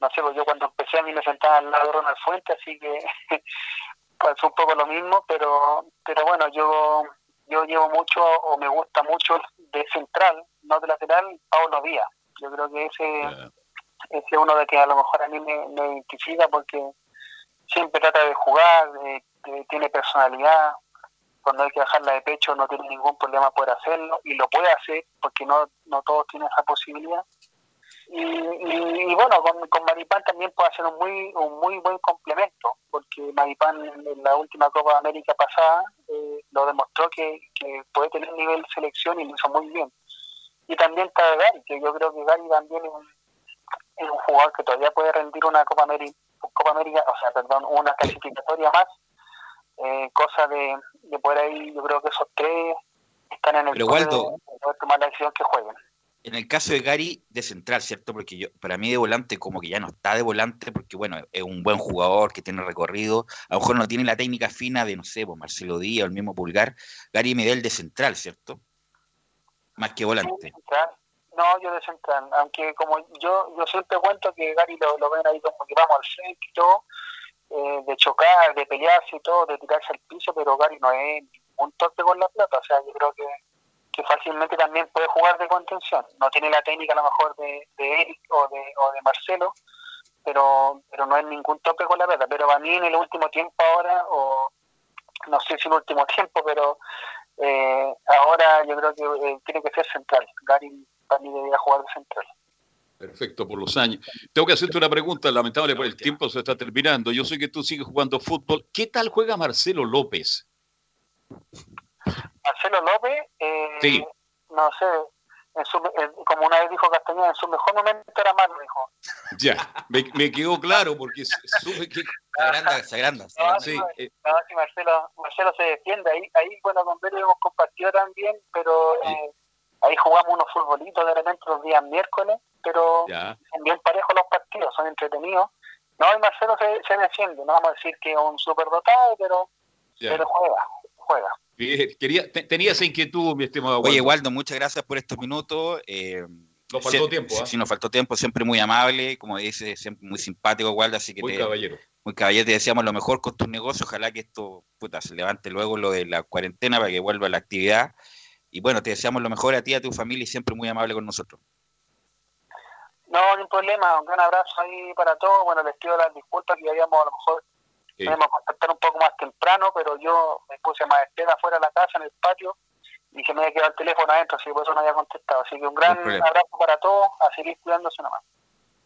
[0.00, 2.52] no sé, pues yo cuando empecé a mí me sentaban al lado de Ronald Fuente,
[2.52, 2.98] así que
[4.18, 7.04] pues un poco lo mismo, pero pero bueno, yo
[7.46, 12.06] yo llevo mucho o me gusta mucho de central, no de lateral, Pablo Díaz.
[12.40, 13.20] Yo creo que ese,
[14.10, 16.82] ese es uno de que a lo mejor a mí me, me identifica porque
[17.68, 20.72] siempre trata de jugar, de- de- tiene personalidad,
[21.44, 24.70] cuando hay que bajarla de pecho no tiene ningún problema por hacerlo y lo puede
[24.72, 27.22] hacer porque no, no todos tienen esa posibilidad.
[28.08, 32.72] Y, y- bueno, con, con Maripán también puede hacer un muy un muy buen complemento,
[32.90, 38.32] porque Maripán en, la última Copa América pasada eh, lo demostró que, que puede tener
[38.32, 39.92] nivel selección y lo hizo muy bien.
[40.66, 43.08] Y también está Gary, que yo creo que Gary también es un,
[43.96, 47.64] es un jugador que todavía puede rendir una Copa América, Copa América o sea, perdón,
[47.68, 48.86] una clasificatoria más,
[49.78, 52.74] eh, cosa de, de por ahí, yo creo que esos tres
[53.30, 55.74] están en el Pero, Waldo, de, poder tomar la decisión que jueguen.
[56.22, 58.14] En el caso de Gary, de central, ¿cierto?
[58.14, 61.18] Porque yo, para mí de volante, como que ya no está de volante, porque bueno,
[61.32, 64.86] es un buen jugador que tiene recorrido, a lo mejor no tiene la técnica fina
[64.86, 66.74] de, no sé, pues Marcelo Díaz o el mismo Pulgar.
[67.12, 68.60] Gary Medel de central, ¿cierto?
[69.76, 70.52] Más que volante.
[71.36, 75.26] No, yo de central, aunque como yo yo siempre cuento que Gary lo, lo ven
[75.26, 76.84] ahí como que vamos al frente y todo,
[77.50, 81.22] eh, de chocar, de pelearse y todo, de tirarse al piso, pero Gary no es
[81.56, 83.26] un torpe con la pelota, o sea, yo creo que,
[83.92, 86.04] que fácilmente también puede jugar de contención.
[86.18, 89.52] No tiene la técnica a lo mejor de, de Eric o de, o de Marcelo,
[90.24, 92.26] pero pero no es ningún tope con la pelota.
[92.26, 94.48] Pero para mí en el último tiempo ahora, o
[95.28, 96.78] no sé si el último tiempo, pero
[97.38, 100.26] eh, ahora yo creo que eh, tiene que ser central.
[100.42, 102.26] Gary para mí debería jugar de central.
[102.98, 104.04] Perfecto, por los años.
[104.32, 107.10] Tengo que hacerte una pregunta, lamentable, porque el tiempo se está terminando.
[107.12, 108.66] Yo sé que tú sigues jugando fútbol.
[108.72, 110.46] ¿Qué tal juega Marcelo López?
[112.44, 114.04] Marcelo López, eh, Sí.
[114.50, 114.86] no sé,
[115.56, 118.90] en su- en- como una vez dijo Castañeda, en su mejor momento era malo, dijo.
[119.38, 119.56] Ya,
[119.88, 122.00] me, me quedó claro porque s- supe que...
[122.00, 123.28] Se agranda, se agranda.
[123.28, 123.60] se No.
[123.60, 126.10] Sí, eh, no, sí, Marcelo, Marcelo se defiende.
[126.10, 129.30] Ahí, ahí bueno, con Vélez hemos compartido también, pero eh,
[129.86, 133.38] ahí jugamos unos futbolitos de repente los días miércoles, pero ya.
[133.52, 135.50] son bien parejos los partidos, son entretenidos.
[135.98, 139.48] No, y Marcelo se, se defiende, no vamos a decir que es un superdotado, pero,
[140.00, 140.10] ya.
[140.10, 140.56] pero juega,
[140.96, 141.28] juega.
[141.56, 144.08] Bien, Quería, te- tenía esa inquietud, mi estimado Oye, Waldo.
[144.08, 145.80] Waldo, muchas gracias por estos minutos.
[145.86, 146.26] Eh,
[146.72, 147.46] Nos faltó tiempo, ¿ah?
[147.46, 151.20] Sí, nos faltó tiempo, siempre muy amable, como dice, siempre muy simpático, Waldo, así que
[151.20, 151.78] Muy te- caballero.
[152.02, 155.50] muy caballero, te deseamos lo mejor con tus negocios, ojalá que esto puta, se levante
[155.50, 157.94] luego lo de la cuarentena para que vuelva a la actividad.
[158.54, 160.94] Y bueno, te deseamos lo mejor a ti, a tu familia y siempre muy amable
[160.94, 161.40] con nosotros.
[163.08, 165.42] No, ningún problema, un gran abrazo ahí para todos.
[165.44, 167.44] Bueno, les pido las disculpas que habíamos a lo mejor
[167.96, 168.04] Sí.
[168.06, 171.70] Que contactar un poco más temprano, pero yo me puse más espera afuera de la
[171.70, 172.56] casa, en el patio,
[173.12, 175.42] y se me había quedado el teléfono adentro, así que por eso no había contestado.
[175.42, 178.20] Así que un gran No abrazo para todos, a seguir cuidándose nomás.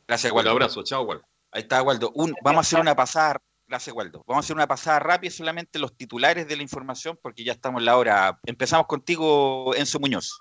[0.07, 0.51] Gracias, Un Waldo.
[0.51, 1.25] abrazo, chao, Waldo.
[1.53, 2.11] Ahí está, Waldo.
[2.15, 3.39] Un- vamos a hacer una pasada.
[3.69, 4.25] Gracias, Waldo.
[4.27, 7.81] Vamos a hacer una pasada rápida, solamente los titulares de la información, porque ya estamos
[7.81, 8.41] en la hora.
[8.47, 10.39] Empezamos contigo, Enzo Muñoz.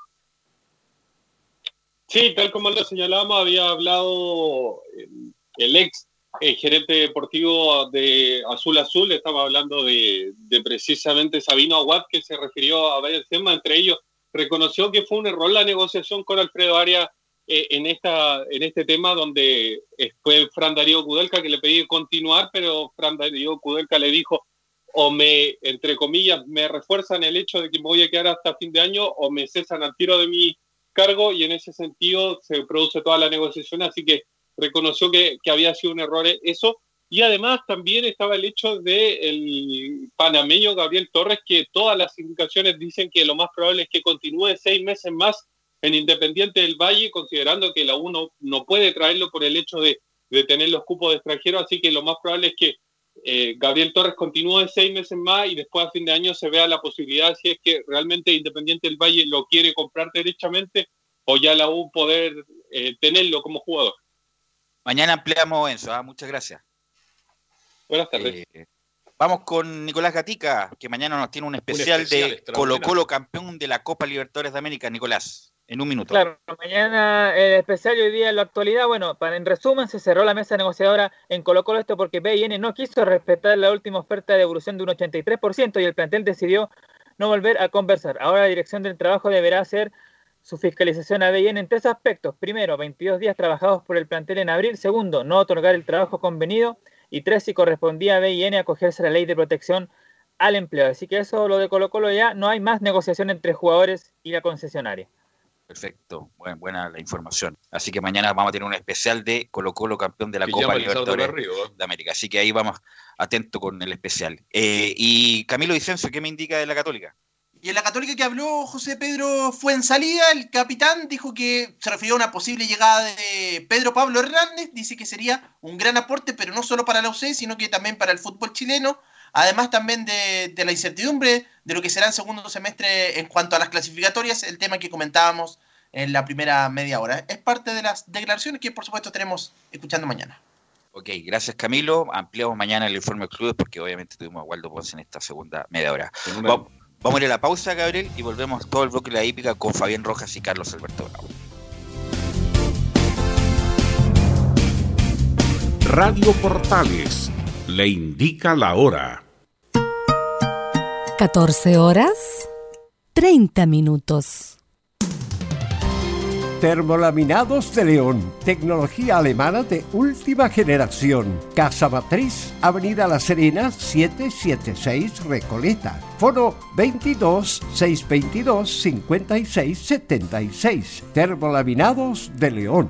[2.07, 5.09] Sí, tal como lo señalábamos, había hablado eh,
[5.57, 6.07] el ex
[6.39, 12.93] eh, gerente deportivo de Azul Azul, estaba hablando de, precisamente Sabino Aguad, que se refirió
[12.93, 13.97] a varios temas, entre ellos
[14.31, 17.09] reconoció que fue un error la negociación con Alfredo Arias
[17.49, 21.87] eh, en, esta, en este tema, donde eh, fue Fran Darío Kudelka que le pedí
[21.87, 24.45] continuar, pero Fran Darío Kudelka le dijo,
[24.93, 28.57] o me, entre comillas, me refuerzan el hecho de que me voy a quedar hasta
[28.57, 30.57] fin de año o me cesan al tiro de mi
[30.91, 34.23] cargo y en ese sentido se produce toda la negociación, así que
[34.57, 36.81] reconoció que, había sido un error eso.
[37.09, 42.77] Y además también estaba el hecho de el panameño Gabriel Torres, que todas las indicaciones
[42.77, 45.47] dicen que lo más probable es que continúe seis meses más
[45.81, 49.99] en Independiente del Valle, considerando que la UNO no puede traerlo por el hecho de,
[50.29, 52.75] de tener los cupos de extranjero, así que lo más probable es que
[53.23, 56.67] eh, Gabriel Torres continúe seis meses más y después a fin de año se vea
[56.67, 60.87] la posibilidad si es que realmente Independiente del Valle lo quiere comprar derechamente
[61.25, 62.33] o ya la U poder
[62.71, 63.93] eh, tenerlo como jugador.
[64.85, 66.03] Mañana ampliamos eso, ¿ah?
[66.03, 66.61] muchas gracias.
[67.89, 68.45] Buenas tardes.
[68.53, 68.65] Eh,
[69.17, 73.67] vamos con Nicolás Gatica, que mañana nos tiene un especial, de Colo Colo campeón de
[73.67, 74.89] la Copa Libertadores de América.
[74.89, 76.13] Nicolás, en un minuto.
[76.13, 79.99] Claro, mañana el especial y hoy día en la actualidad, bueno, para, en resumen, se
[79.99, 83.99] cerró la mesa negociadora en Colo Colo esto porque BIN no quiso respetar la última
[83.99, 86.69] oferta de devolución de un 83% y el plantel decidió
[87.17, 88.17] no volver a conversar.
[88.21, 89.91] Ahora la dirección del trabajo deberá hacer
[90.41, 92.35] su fiscalización a BIN en tres aspectos.
[92.39, 94.77] Primero, 22 días trabajados por el plantel en abril.
[94.77, 96.77] Segundo, no otorgar el trabajo convenido.
[97.09, 99.89] Y tres, si correspondía a BIN acogerse a la ley de protección
[100.37, 100.89] al empleo.
[100.89, 104.31] Así que eso, lo de Colo Colo ya, no hay más negociación entre jugadores y
[104.31, 105.09] la concesionaria.
[105.67, 107.57] Perfecto, buena la información.
[107.71, 110.75] Así que mañana vamos a tener un especial de Colo Colo campeón de la Copa
[110.75, 111.29] Libertadores
[111.75, 112.13] de América.
[112.13, 112.79] Así que ahí vamos
[113.17, 114.39] atento con el especial.
[114.51, 117.13] Eh, y Camilo Vicencio, ¿qué me indica de la Católica?
[117.61, 121.75] Y en la Católica que habló José Pedro fue en salida, el capitán dijo que
[121.79, 125.97] se refirió a una posible llegada de Pedro Pablo Hernández, dice que sería un gran
[125.97, 129.01] aporte, pero no solo para la UC, sino que también para el fútbol chileno,
[129.37, 133.55] además también de, de la incertidumbre de lo que será el segundo semestre en cuanto
[133.55, 135.59] a las clasificatorias, el tema que comentábamos
[135.91, 137.23] en la primera media hora.
[137.27, 140.41] Es parte de las declaraciones que por supuesto tenemos escuchando mañana.
[140.91, 142.07] Ok, gracias Camilo.
[142.11, 145.67] Ampliamos mañana el informe de clubes porque obviamente tuvimos a Waldo Ponce en esta segunda
[145.69, 146.11] media hora.
[146.41, 146.71] Vamos,
[147.01, 149.53] vamos a ir a la pausa, Gabriel, y volvemos todo el bloque de la hípica
[149.53, 151.27] con Fabián Rojas y Carlos Alberto Bravo.
[155.89, 157.29] Radio Portales
[157.67, 159.26] le indica la hora.
[161.17, 162.47] 14 horas
[163.13, 164.59] 30 minutos.
[166.61, 171.39] Termolaminados de León, tecnología alemana de última generación.
[171.55, 175.99] Casa Matriz, Avenida La Serena, 776 Recoleta.
[176.19, 181.03] Foro 22 622 56 76.
[181.15, 182.89] Termolaminados de León.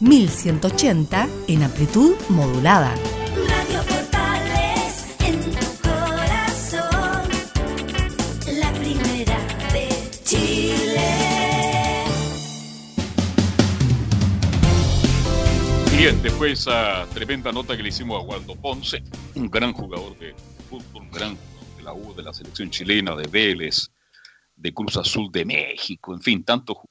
[0.00, 2.94] 1180 en amplitud modulada.
[2.94, 7.28] Radio Portales en tu corazón,
[8.60, 9.38] la primera
[9.72, 9.88] de
[10.24, 11.08] Chile.
[15.96, 19.02] Bien, después de esa tremenda nota que le hicimos a Waldo Ponce,
[19.34, 20.32] un gran jugador de
[20.70, 23.88] fútbol, un gran jugador de la U, de la selección chilena, de Vélez,
[24.54, 26.88] de Cruz Azul de México, en fin, tanto ju-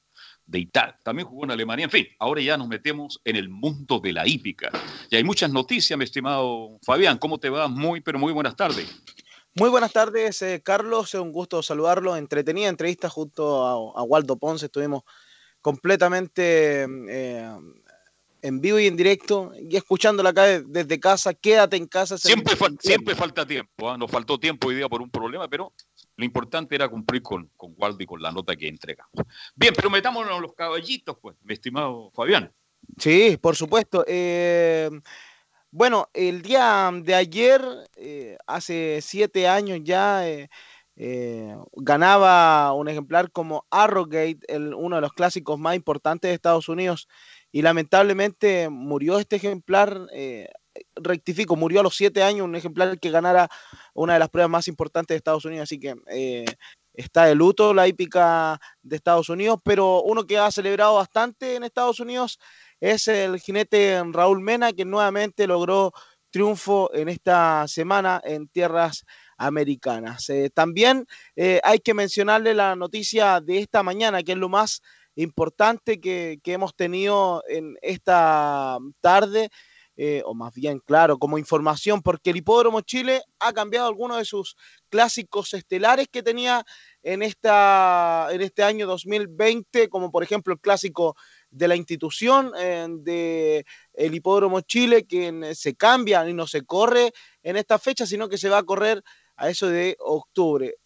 [0.48, 0.98] de Italia.
[1.04, 1.84] También jugó en Alemania.
[1.84, 4.70] En fin, ahora ya nos metemos en el mundo de la hípica.
[5.10, 7.18] Y hay muchas noticias, mi estimado Fabián.
[7.18, 7.68] ¿Cómo te va?
[7.68, 8.88] Muy, pero muy buenas tardes.
[9.54, 11.14] Muy buenas tardes, eh, Carlos.
[11.14, 12.16] Es un gusto saludarlo.
[12.16, 14.66] Entretenida entrevista junto a, a Waldo Ponce.
[14.66, 15.02] Estuvimos
[15.60, 17.52] completamente eh,
[18.40, 21.34] en vivo y en directo y escuchándola acá de- desde casa.
[21.34, 22.16] Quédate en casa.
[22.56, 23.90] fal- siempre falta tiempo.
[23.90, 23.98] ¿ah?
[23.98, 25.72] Nos faltó tiempo hoy día por un problema, pero
[26.18, 29.12] lo importante era cumplir con, con Waldo y con la nota que entregamos.
[29.54, 32.52] Bien, pero metámonos los caballitos, pues, mi estimado Fabián.
[32.98, 34.04] Sí, por supuesto.
[34.06, 34.90] Eh,
[35.70, 37.62] bueno, el día de ayer,
[37.94, 40.48] eh, hace siete años ya, eh,
[41.76, 47.06] ganaba un ejemplar como Arrowgate, el- uno de los clásicos más importantes de Estados Unidos,
[47.52, 50.08] y lamentablemente murió este ejemplar.
[50.96, 53.48] Rectifico, murió a los siete años un ejemplar que ganara
[53.94, 56.44] una de las pruebas más importantes de Estados Unidos, así que eh,
[56.94, 61.64] está de luto la hípica de Estados Unidos, pero uno que ha celebrado bastante en
[61.64, 62.38] Estados Unidos
[62.80, 65.92] es el jinete Raúl Mena, que nuevamente logró
[66.30, 69.04] triunfo en esta semana en tierras
[69.36, 70.28] americanas.
[70.28, 71.06] Eh, también
[71.36, 74.82] eh, hay que mencionarle la noticia de esta mañana, que es lo más
[75.14, 79.50] importante que, que hemos tenido en esta tarde,
[80.00, 84.24] eh, o más bien, claro, como información, porque el Hipódromo Chile ha cambiado algunos de
[84.24, 84.54] sus
[84.88, 86.64] clásicos estelares que tenía
[87.02, 91.16] en, esta, en este año 2020, como por ejemplo el clásico
[91.50, 92.52] de la institución
[93.02, 97.10] de el Hipódromo Chile, que se cambia y no se corre
[97.42, 99.02] en esta fecha, sino que se va a correr
[99.36, 100.76] a eso de octubre.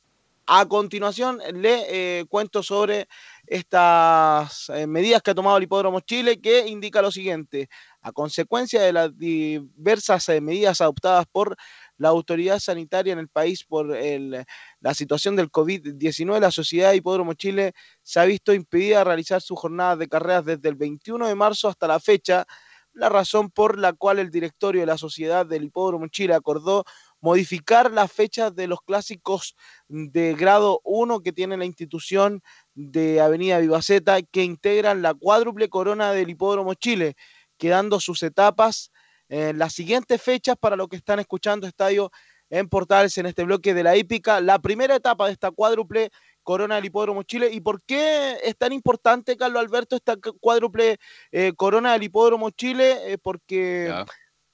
[0.46, 3.06] A continuación, le eh, cuento sobre
[3.46, 7.68] estas eh, medidas que ha tomado el Hipódromo Chile, que indica lo siguiente.
[8.00, 11.56] A consecuencia de las diversas eh, medidas adoptadas por
[11.96, 17.72] la autoridad sanitaria en el país por la situación del COVID-19, la Sociedad Hipódromo Chile
[18.02, 21.86] se ha visto impedida realizar sus jornadas de carreras desde el 21 de marzo hasta
[21.86, 22.44] la fecha,
[22.92, 26.84] la razón por la cual el directorio de la Sociedad del Hipódromo Chile acordó
[27.22, 29.54] modificar las fechas de los clásicos
[29.88, 32.42] de grado 1 que tiene la institución
[32.74, 37.14] de Avenida Vivaceta que integran la cuádruple corona del Hipódromo Chile,
[37.56, 38.90] quedando sus etapas
[39.28, 42.10] en las siguientes fechas para los que están escuchando Estadio
[42.50, 44.40] en Portales en este bloque de la hípica.
[44.42, 46.10] La primera etapa de esta cuádruple
[46.42, 47.48] corona del Hipódromo Chile.
[47.50, 50.98] ¿Y por qué es tan importante, Carlos Alberto, esta cu- cuádruple
[51.30, 53.12] eh, corona del Hipódromo Chile?
[53.12, 53.86] Eh, porque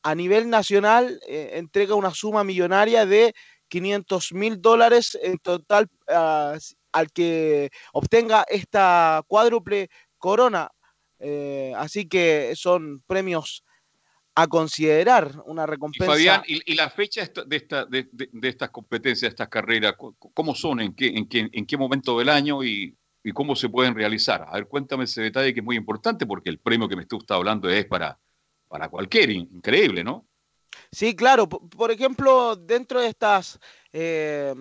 [0.09, 3.35] a nivel nacional eh, entrega una suma millonaria de
[3.69, 6.57] 500 mil dólares en total ah,
[6.93, 10.71] al que obtenga esta cuádruple corona.
[11.19, 13.65] Eh, así que son premios
[14.35, 16.11] a considerar, una Y recompensa.
[16.11, 18.09] Fabián, ¿y, y la fecha de, esta, de,
[18.43, 19.95] estas competencias, de estas carreras,
[20.33, 20.81] cómo son?
[20.81, 24.47] ¿En qué, en qué, en qué momento del año y, y cómo se pueden realizar?
[24.49, 27.35] A ver, cuéntame ese detalle que es muy importante porque el premio que me está
[27.35, 28.19] hablando es para,
[28.69, 30.27] para cualquier, in- increíble, ¿no?
[30.93, 31.49] Sí, claro.
[31.49, 33.59] Por ejemplo, dentro de estas
[33.93, 34.55] eh,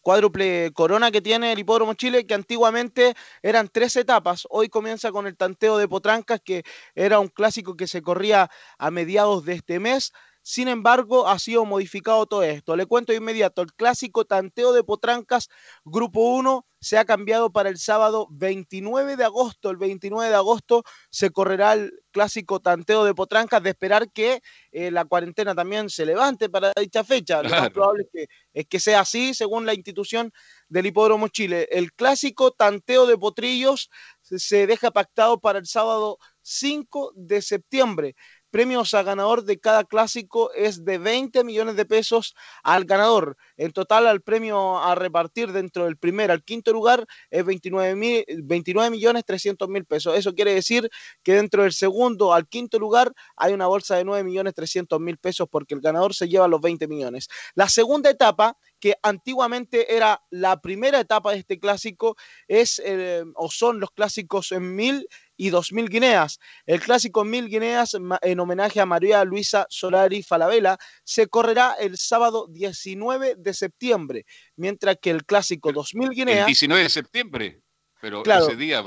[0.00, 5.26] cuádruple corona que tiene el Hipódromo Chile, que antiguamente eran tres etapas, hoy comienza con
[5.26, 6.62] el tanteo de Potrancas, que
[6.94, 10.12] era un clásico que se corría a mediados de este mes.
[10.48, 12.74] Sin embargo, ha sido modificado todo esto.
[12.74, 15.50] Le cuento de inmediato, el clásico tanteo de Potrancas,
[15.84, 19.68] grupo 1, se ha cambiado para el sábado 29 de agosto.
[19.68, 24.40] El 29 de agosto se correrá el clásico tanteo de Potrancas, de esperar que
[24.72, 27.42] eh, la cuarentena también se levante para dicha fecha.
[27.42, 30.32] Lo más probable es que, es que sea así, según la institución
[30.70, 31.68] del Hipódromo Chile.
[31.70, 33.90] El clásico tanteo de Potrillos
[34.22, 38.14] se deja pactado para el sábado 5 de septiembre.
[38.50, 43.36] Premios a ganador de cada clásico es de 20 millones de pesos al ganador.
[43.56, 48.24] En total, al premio a repartir dentro del primer al quinto lugar es 29, mil-
[48.44, 50.16] 29 millones 300 mil pesos.
[50.16, 50.88] Eso quiere decir
[51.22, 55.18] que dentro del segundo al quinto lugar hay una bolsa de 9 millones 300 mil
[55.18, 57.28] pesos porque el ganador se lleva los 20 millones.
[57.54, 62.16] La segunda etapa, que antiguamente era la primera etapa de este clásico,
[62.46, 65.06] es eh, o son los clásicos en mil
[65.38, 66.38] y dos mil guineas.
[66.66, 71.74] El clásico en mil guineas, ma- en homenaje a María Luisa Solari Falabella, se correrá
[71.80, 77.60] el sábado 19 de septiembre, mientras que el clásico 2000 El guineas 19 de septiembre,
[78.00, 78.46] pero Claro.
[78.48, 78.84] ese día,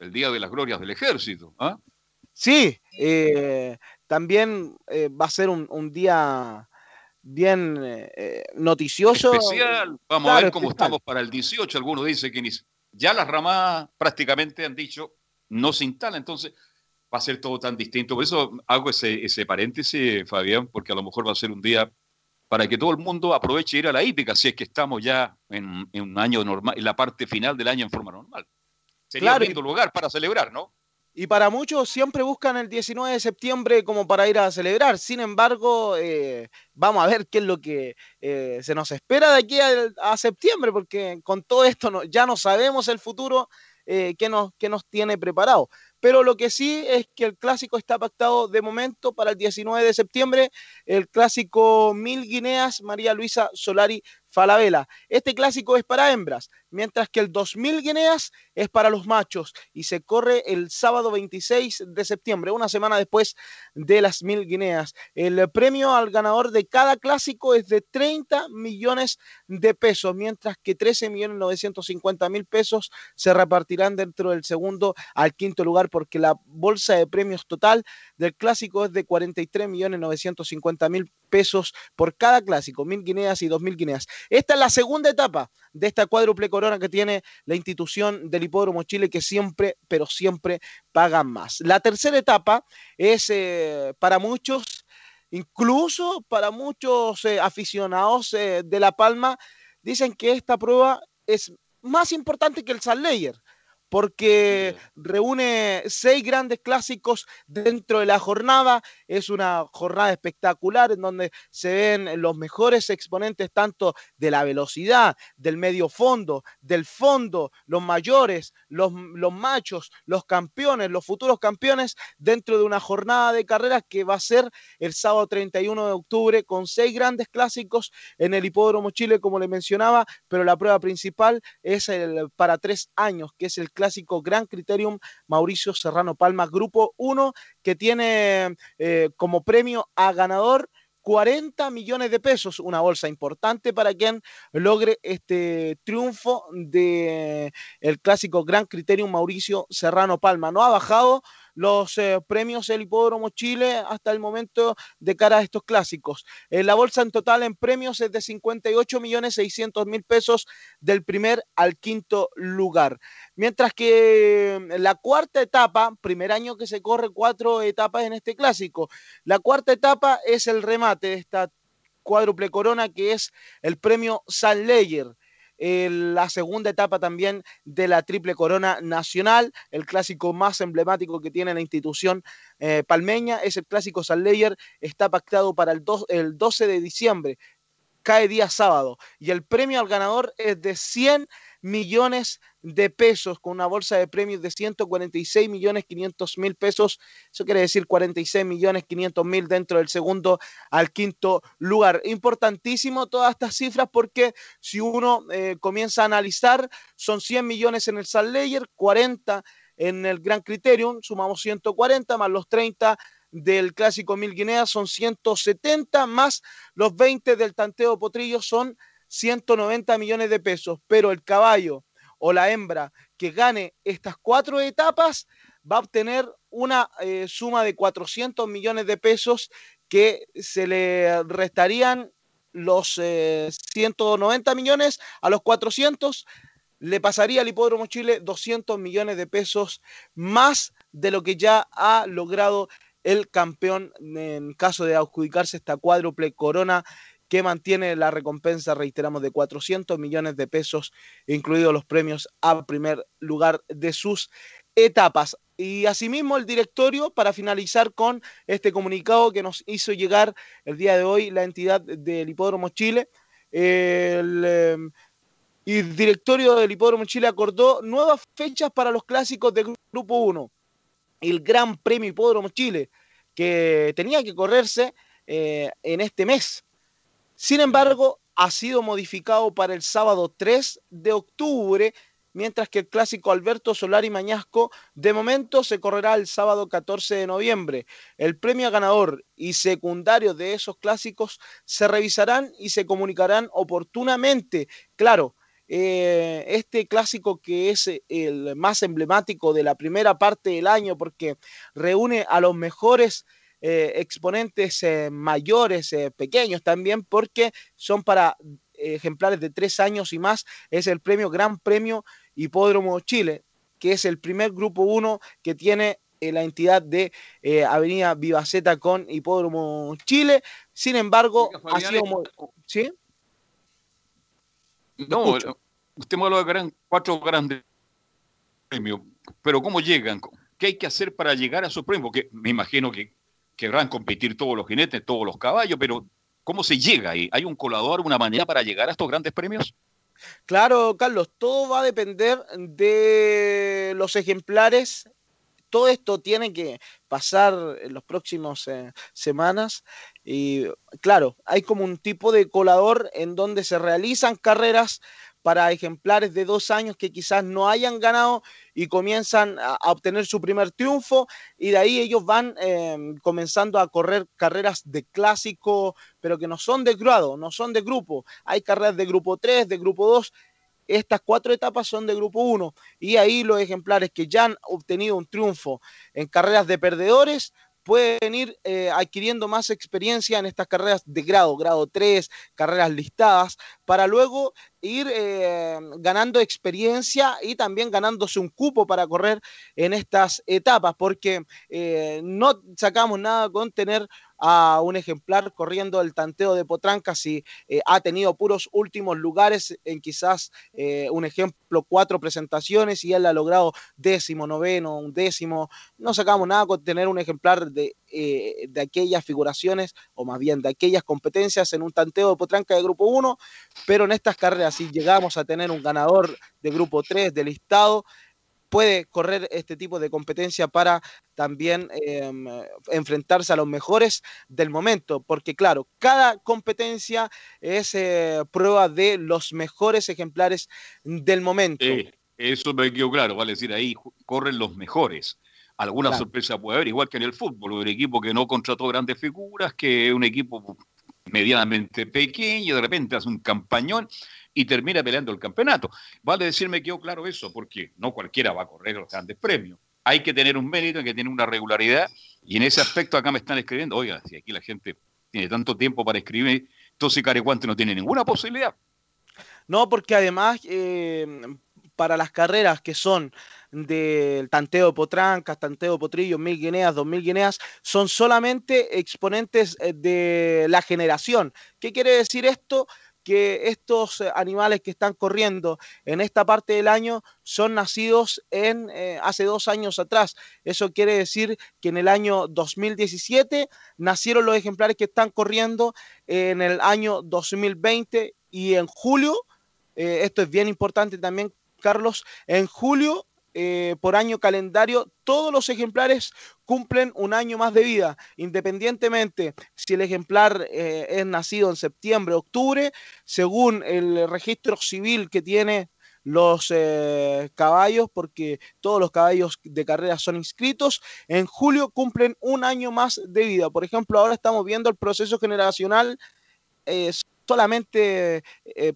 [0.00, 1.54] el día de las glorias del ejército.
[1.58, 1.76] ¿ah?
[2.32, 6.68] Sí, eh, también eh, va a ser un, un día
[7.22, 9.32] bien eh, noticioso.
[9.34, 9.96] Especial.
[10.08, 11.78] Vamos a ver cómo estamos para el 18.
[11.78, 12.42] Algunos dicen que
[12.92, 15.15] ya las ramadas prácticamente han dicho
[15.48, 16.52] no se instala, entonces
[17.12, 18.14] va a ser todo tan distinto.
[18.14, 21.62] Por eso hago ese, ese paréntesis, Fabián, porque a lo mejor va a ser un
[21.62, 21.90] día
[22.48, 25.36] para que todo el mundo aproveche ir a la hípica, si es que estamos ya
[25.48, 28.46] en, un año normal, en la parte final del año en forma normal.
[29.08, 30.72] Sería un lindo lugar para celebrar, ¿no?
[31.18, 34.98] Y para muchos siempre buscan el 19 de septiembre como para ir a celebrar.
[34.98, 39.38] Sin embargo, eh, vamos a ver qué es lo que eh, se nos espera de
[39.38, 43.48] aquí a, septiembre, porque con todo esto ya no sabemos el futuro
[43.86, 45.68] eh, que, nos, nos tiene preparado.
[46.00, 49.84] Pero lo que sí es que el clásico está pactado de momento para el 19
[49.84, 50.50] de septiembre,
[50.84, 54.02] el clásico Mil Guineas, María Luisa Solari
[54.36, 54.86] Falabella.
[55.08, 59.84] Este clásico es para hembras, mientras que el 2000 guineas es para los machos y
[59.84, 63.34] se corre el sábado 26 de septiembre, una semana después
[63.74, 64.92] de las 1000 guineas.
[65.14, 69.18] El premio al ganador de cada clásico es de 30 millones
[69.48, 75.34] de pesos, mientras que 13 millones 950 mil pesos se repartirán dentro del segundo al
[75.34, 77.84] quinto lugar, porque la bolsa de premios total
[78.18, 83.48] del clásico es de 43 millones 950 mil pesos por cada clásico, mil guineas y
[83.48, 84.06] dos mil guineas.
[84.30, 88.82] Esta es la segunda etapa de esta cuádruple corona que tiene la institución del Hipódromo
[88.82, 90.60] Chile, que siempre, pero siempre
[90.92, 91.60] pagan más.
[91.60, 92.64] La tercera etapa
[92.96, 94.86] es eh, para muchos,
[95.30, 99.38] incluso para muchos eh, aficionados eh, de La Palma,
[99.82, 103.36] dicen que esta prueba es más importante que el San Leyer
[103.96, 108.82] porque reúne seis grandes clásicos dentro de la jornada.
[109.08, 115.16] Es una jornada espectacular en donde se ven los mejores exponentes tanto de la velocidad,
[115.38, 121.94] del medio fondo, del fondo, los mayores, los, los machos, los campeones, los futuros campeones
[122.18, 126.44] dentro de una jornada de carreras que va a ser el sábado 31 de octubre
[126.44, 131.40] con seis grandes clásicos en el Hipódromo Chile, como le mencionaba, pero la prueba principal
[131.62, 133.85] es el para tres años, que es el clásico
[134.22, 137.32] Gran Criterium Mauricio Serrano Palma, grupo 1,
[137.62, 140.68] que tiene eh, como premio a ganador
[141.06, 148.44] 40 millones de pesos, una bolsa importante para quien logre este triunfo de el clásico
[148.44, 150.50] Gran Criterium Mauricio Serrano Palma.
[150.50, 151.22] No ha bajado
[151.56, 156.24] los eh, premios El Hipódromo Chile hasta el momento de cara a estos clásicos.
[156.50, 160.46] Eh, la bolsa en total en premios es de 58 millones 600 mil pesos
[160.80, 162.98] del primer al quinto lugar.
[163.34, 168.36] Mientras que mm, la cuarta etapa, primer año que se corre cuatro etapas en este
[168.36, 168.88] clásico,
[169.24, 171.50] la cuarta etapa es el remate de esta
[172.02, 175.16] cuádruple corona que es el premio San Leyer
[175.58, 181.54] la segunda etapa también de la Triple Corona Nacional, el clásico más emblemático que tiene
[181.54, 182.22] la institución
[182.58, 187.38] eh, palmeña, es el clásico San Leyer, está pactado para el, el 12 de diciembre,
[188.02, 191.26] cae día sábado, y el premio al ganador es de 100
[191.66, 197.00] millones de pesos con una bolsa de premios de 146 millones 500 mil pesos.
[197.32, 200.38] Eso quiere decir 46 millones 500 mil dentro del segundo
[200.70, 202.00] al quinto lugar.
[202.04, 207.98] Importantísimo todas estas cifras porque si uno eh, comienza a analizar, son 100 millones en
[207.98, 209.42] el San Leyer, 40
[209.76, 212.96] en el Gran Criterium, sumamos 140 más los 30
[213.32, 216.42] del clásico Mil Guinea son 170 más
[216.74, 218.78] los 20 del Tanteo Potrillo son
[219.18, 221.84] 190 millones de pesos, pero el caballo
[222.18, 225.26] o la hembra que gane estas cuatro etapas
[225.70, 229.50] va a obtener una eh, suma de 400 millones de pesos
[229.88, 232.10] que se le restarían
[232.52, 234.98] los 190 eh, millones.
[235.20, 236.24] A los 400
[236.78, 239.82] le pasaría al Hipódromo Chile 200 millones de pesos
[240.14, 242.68] más de lo que ya ha logrado
[243.02, 246.84] el campeón en caso de adjudicarse esta cuádruple corona
[247.28, 250.92] que mantiene la recompensa, reiteramos, de 400 millones de pesos,
[251.26, 254.30] incluidos los premios a primer lugar de sus
[254.74, 255.36] etapas.
[255.56, 260.34] Y asimismo el directorio, para finalizar con este comunicado que nos hizo llegar
[260.64, 263.08] el día de hoy la entidad del Hipódromo Chile,
[263.50, 264.90] el, em,
[265.64, 270.50] directorio del Hipódromo Chile acordó nuevas fechas para los clásicos del Grupo 1.
[271.20, 272.90] El Gran Premio Hipódromo Chile,
[273.34, 274.94] que tenía que correrse
[275.26, 276.65] eh, en este mes,
[277.36, 281.94] sin embargo, ha sido modificado para el sábado 3 de octubre,
[282.32, 287.26] mientras que el clásico Alberto Solari Mañasco de momento se correrá el sábado 14 de
[287.26, 287.86] noviembre.
[288.16, 294.68] El premio ganador y secundario de esos clásicos se revisarán y se comunicarán oportunamente.
[294.96, 295.34] Claro,
[295.68, 301.36] eh, este clásico que es el más emblemático de la primera parte del año porque
[301.74, 303.26] reúne a los mejores
[303.60, 308.36] eh, exponentes eh, mayores, pequeños también, porque son para
[308.74, 310.44] ejemplares de tres años y más.
[310.70, 312.04] Es el premio Gran Premio
[312.34, 313.44] Hipódromo Chile,
[313.78, 317.12] que es el primer grupo 1 que tiene la entidad de
[317.68, 320.42] Avenida Vivaceta con Hipódromo Chile.
[320.72, 322.02] Sin embargo, ha sido
[322.64, 322.90] ¿Sí?
[324.98, 325.36] No,
[325.94, 327.62] usted me habló de gran, cuatro grandes
[328.68, 329.00] premios,
[329.42, 330.20] pero ¿cómo llegan?
[330.58, 332.08] ¿Qué hay que hacer para llegar a esos premios?
[332.08, 333.14] Porque me imagino que
[333.56, 336.06] querrán competir todos los jinetes, todos los caballos, pero
[336.44, 337.28] ¿cómo se llega ahí?
[337.32, 339.74] ¿Hay un colador, una manera para llegar a estos grandes premios?
[340.46, 345.04] Claro, Carlos, todo va a depender de los ejemplares
[345.70, 349.84] todo esto tiene que pasar en las próximas eh, semanas
[350.24, 350.66] y
[351.00, 355.00] claro, hay como un tipo de colador en donde se realizan carreras
[355.46, 358.42] para ejemplares de dos años que quizás no hayan ganado
[358.74, 361.28] y comienzan a, obtener su primer triunfo.
[361.56, 366.58] Y de ahí ellos van em, comenzando a correr carreras de clásico, pero que no
[366.58, 368.24] son de grado, no son de grupo.
[368.44, 370.32] Hay carreras de grupo 3, de grupo 2
[370.88, 375.16] estas cuatro etapas son de grupo 1 y ahí los ejemplares que ya han obtenido
[375.16, 375.80] un triunfo
[376.14, 377.52] en carreras de perdedores
[377.86, 383.56] pueden ir eh, adquiriendo más experiencia en estas carreras de grado, grado 3, carreras listadas,
[383.84, 384.52] para luego
[384.86, 389.40] ir eh, ganando experiencia y también ganándose un cupo para correr
[389.74, 394.08] en estas etapas, porque eh, no sacamos nada con tener
[394.38, 399.78] a un ejemplar corriendo el tanteo de Potrancas y eh, ha tenido puros últimos lugares
[399.84, 400.50] en quizás
[401.10, 405.70] un ejemplo, cuatro presentaciones y él ha logrado décimo, noveno, un décimo.
[405.96, 410.68] No sacamos nada con tener un ejemplar de, de aquellas figuraciones o más bien de
[410.68, 413.38] aquellas competencias en un tanteo de Potranca de grupo 1,
[413.86, 418.04] pero en estas carreras si llegamos a tener un ganador de grupo 3 del listado,
[418.68, 421.00] puede correr este tipo de competencia para
[421.34, 422.46] también em,
[422.90, 427.30] enfrentarse a los mejores del momento, porque claro, cada competencia
[427.60, 430.68] es eh, prueba de los mejores ejemplares
[431.04, 431.84] del momento.
[432.36, 433.94] eso me quedó claro, vale decir, ahí
[434.26, 435.38] corren los mejores.
[435.78, 439.18] Alguna sorpresa puede haber, igual que en el fútbol, un equipo que no contrató grandes
[439.20, 440.76] figuras, que un equipo
[441.26, 444.08] medianamente pequeño, de repente hace un campañón
[444.56, 445.90] y termina peleando el campeonato.
[446.22, 449.78] Vale decirme quedó claro eso, porque no cualquiera va a correr los grandes premios.
[450.02, 452.08] Hay que tener un mérito, hay que tener una regularidad,
[452.42, 454.96] y en ese aspecto acá me están escribiendo, oiga, si aquí la gente
[455.30, 458.74] tiene tanto tiempo para escribir, entonces Carecuante no tiene ninguna posibilidad.
[459.68, 461.26] No, porque además, eh,
[461.96, 463.32] para las carreras que son
[463.70, 469.92] del tanteo potrancas, tanteo de potrillos, mil guineas, dos mil guineas, son solamente exponentes eh,
[469.94, 471.52] de la generación.
[471.78, 472.86] ¿Qué quiere decir esto?
[473.26, 478.88] Que estos eh, animales que están corriendo en esta parte del año son nacidos en
[478.90, 480.36] eh, hace dos años atrás.
[480.64, 485.92] Eso quiere decir que en el año 2017 nacieron los ejemplares que están corriendo
[486.28, 489.34] en el año 2020 y en julio,
[489.96, 493.26] eh, esto es bien importante también, Carlos, en julio
[493.58, 496.30] eh, por año calendario, todos los ejemplares
[496.66, 502.34] cumplen un año más de vida, independientemente si el ejemplar eh, es nacido en septiembre,
[502.34, 502.92] octubre,
[503.24, 505.88] según el registro civil que tiene
[506.22, 512.62] los eh, caballos, porque todos los caballos de carrera son inscritos, en julio cumplen un
[512.62, 513.70] año más de vida.
[513.70, 516.18] Por ejemplo, ahora estamos viendo el proceso generacional
[517.48, 518.44] solamente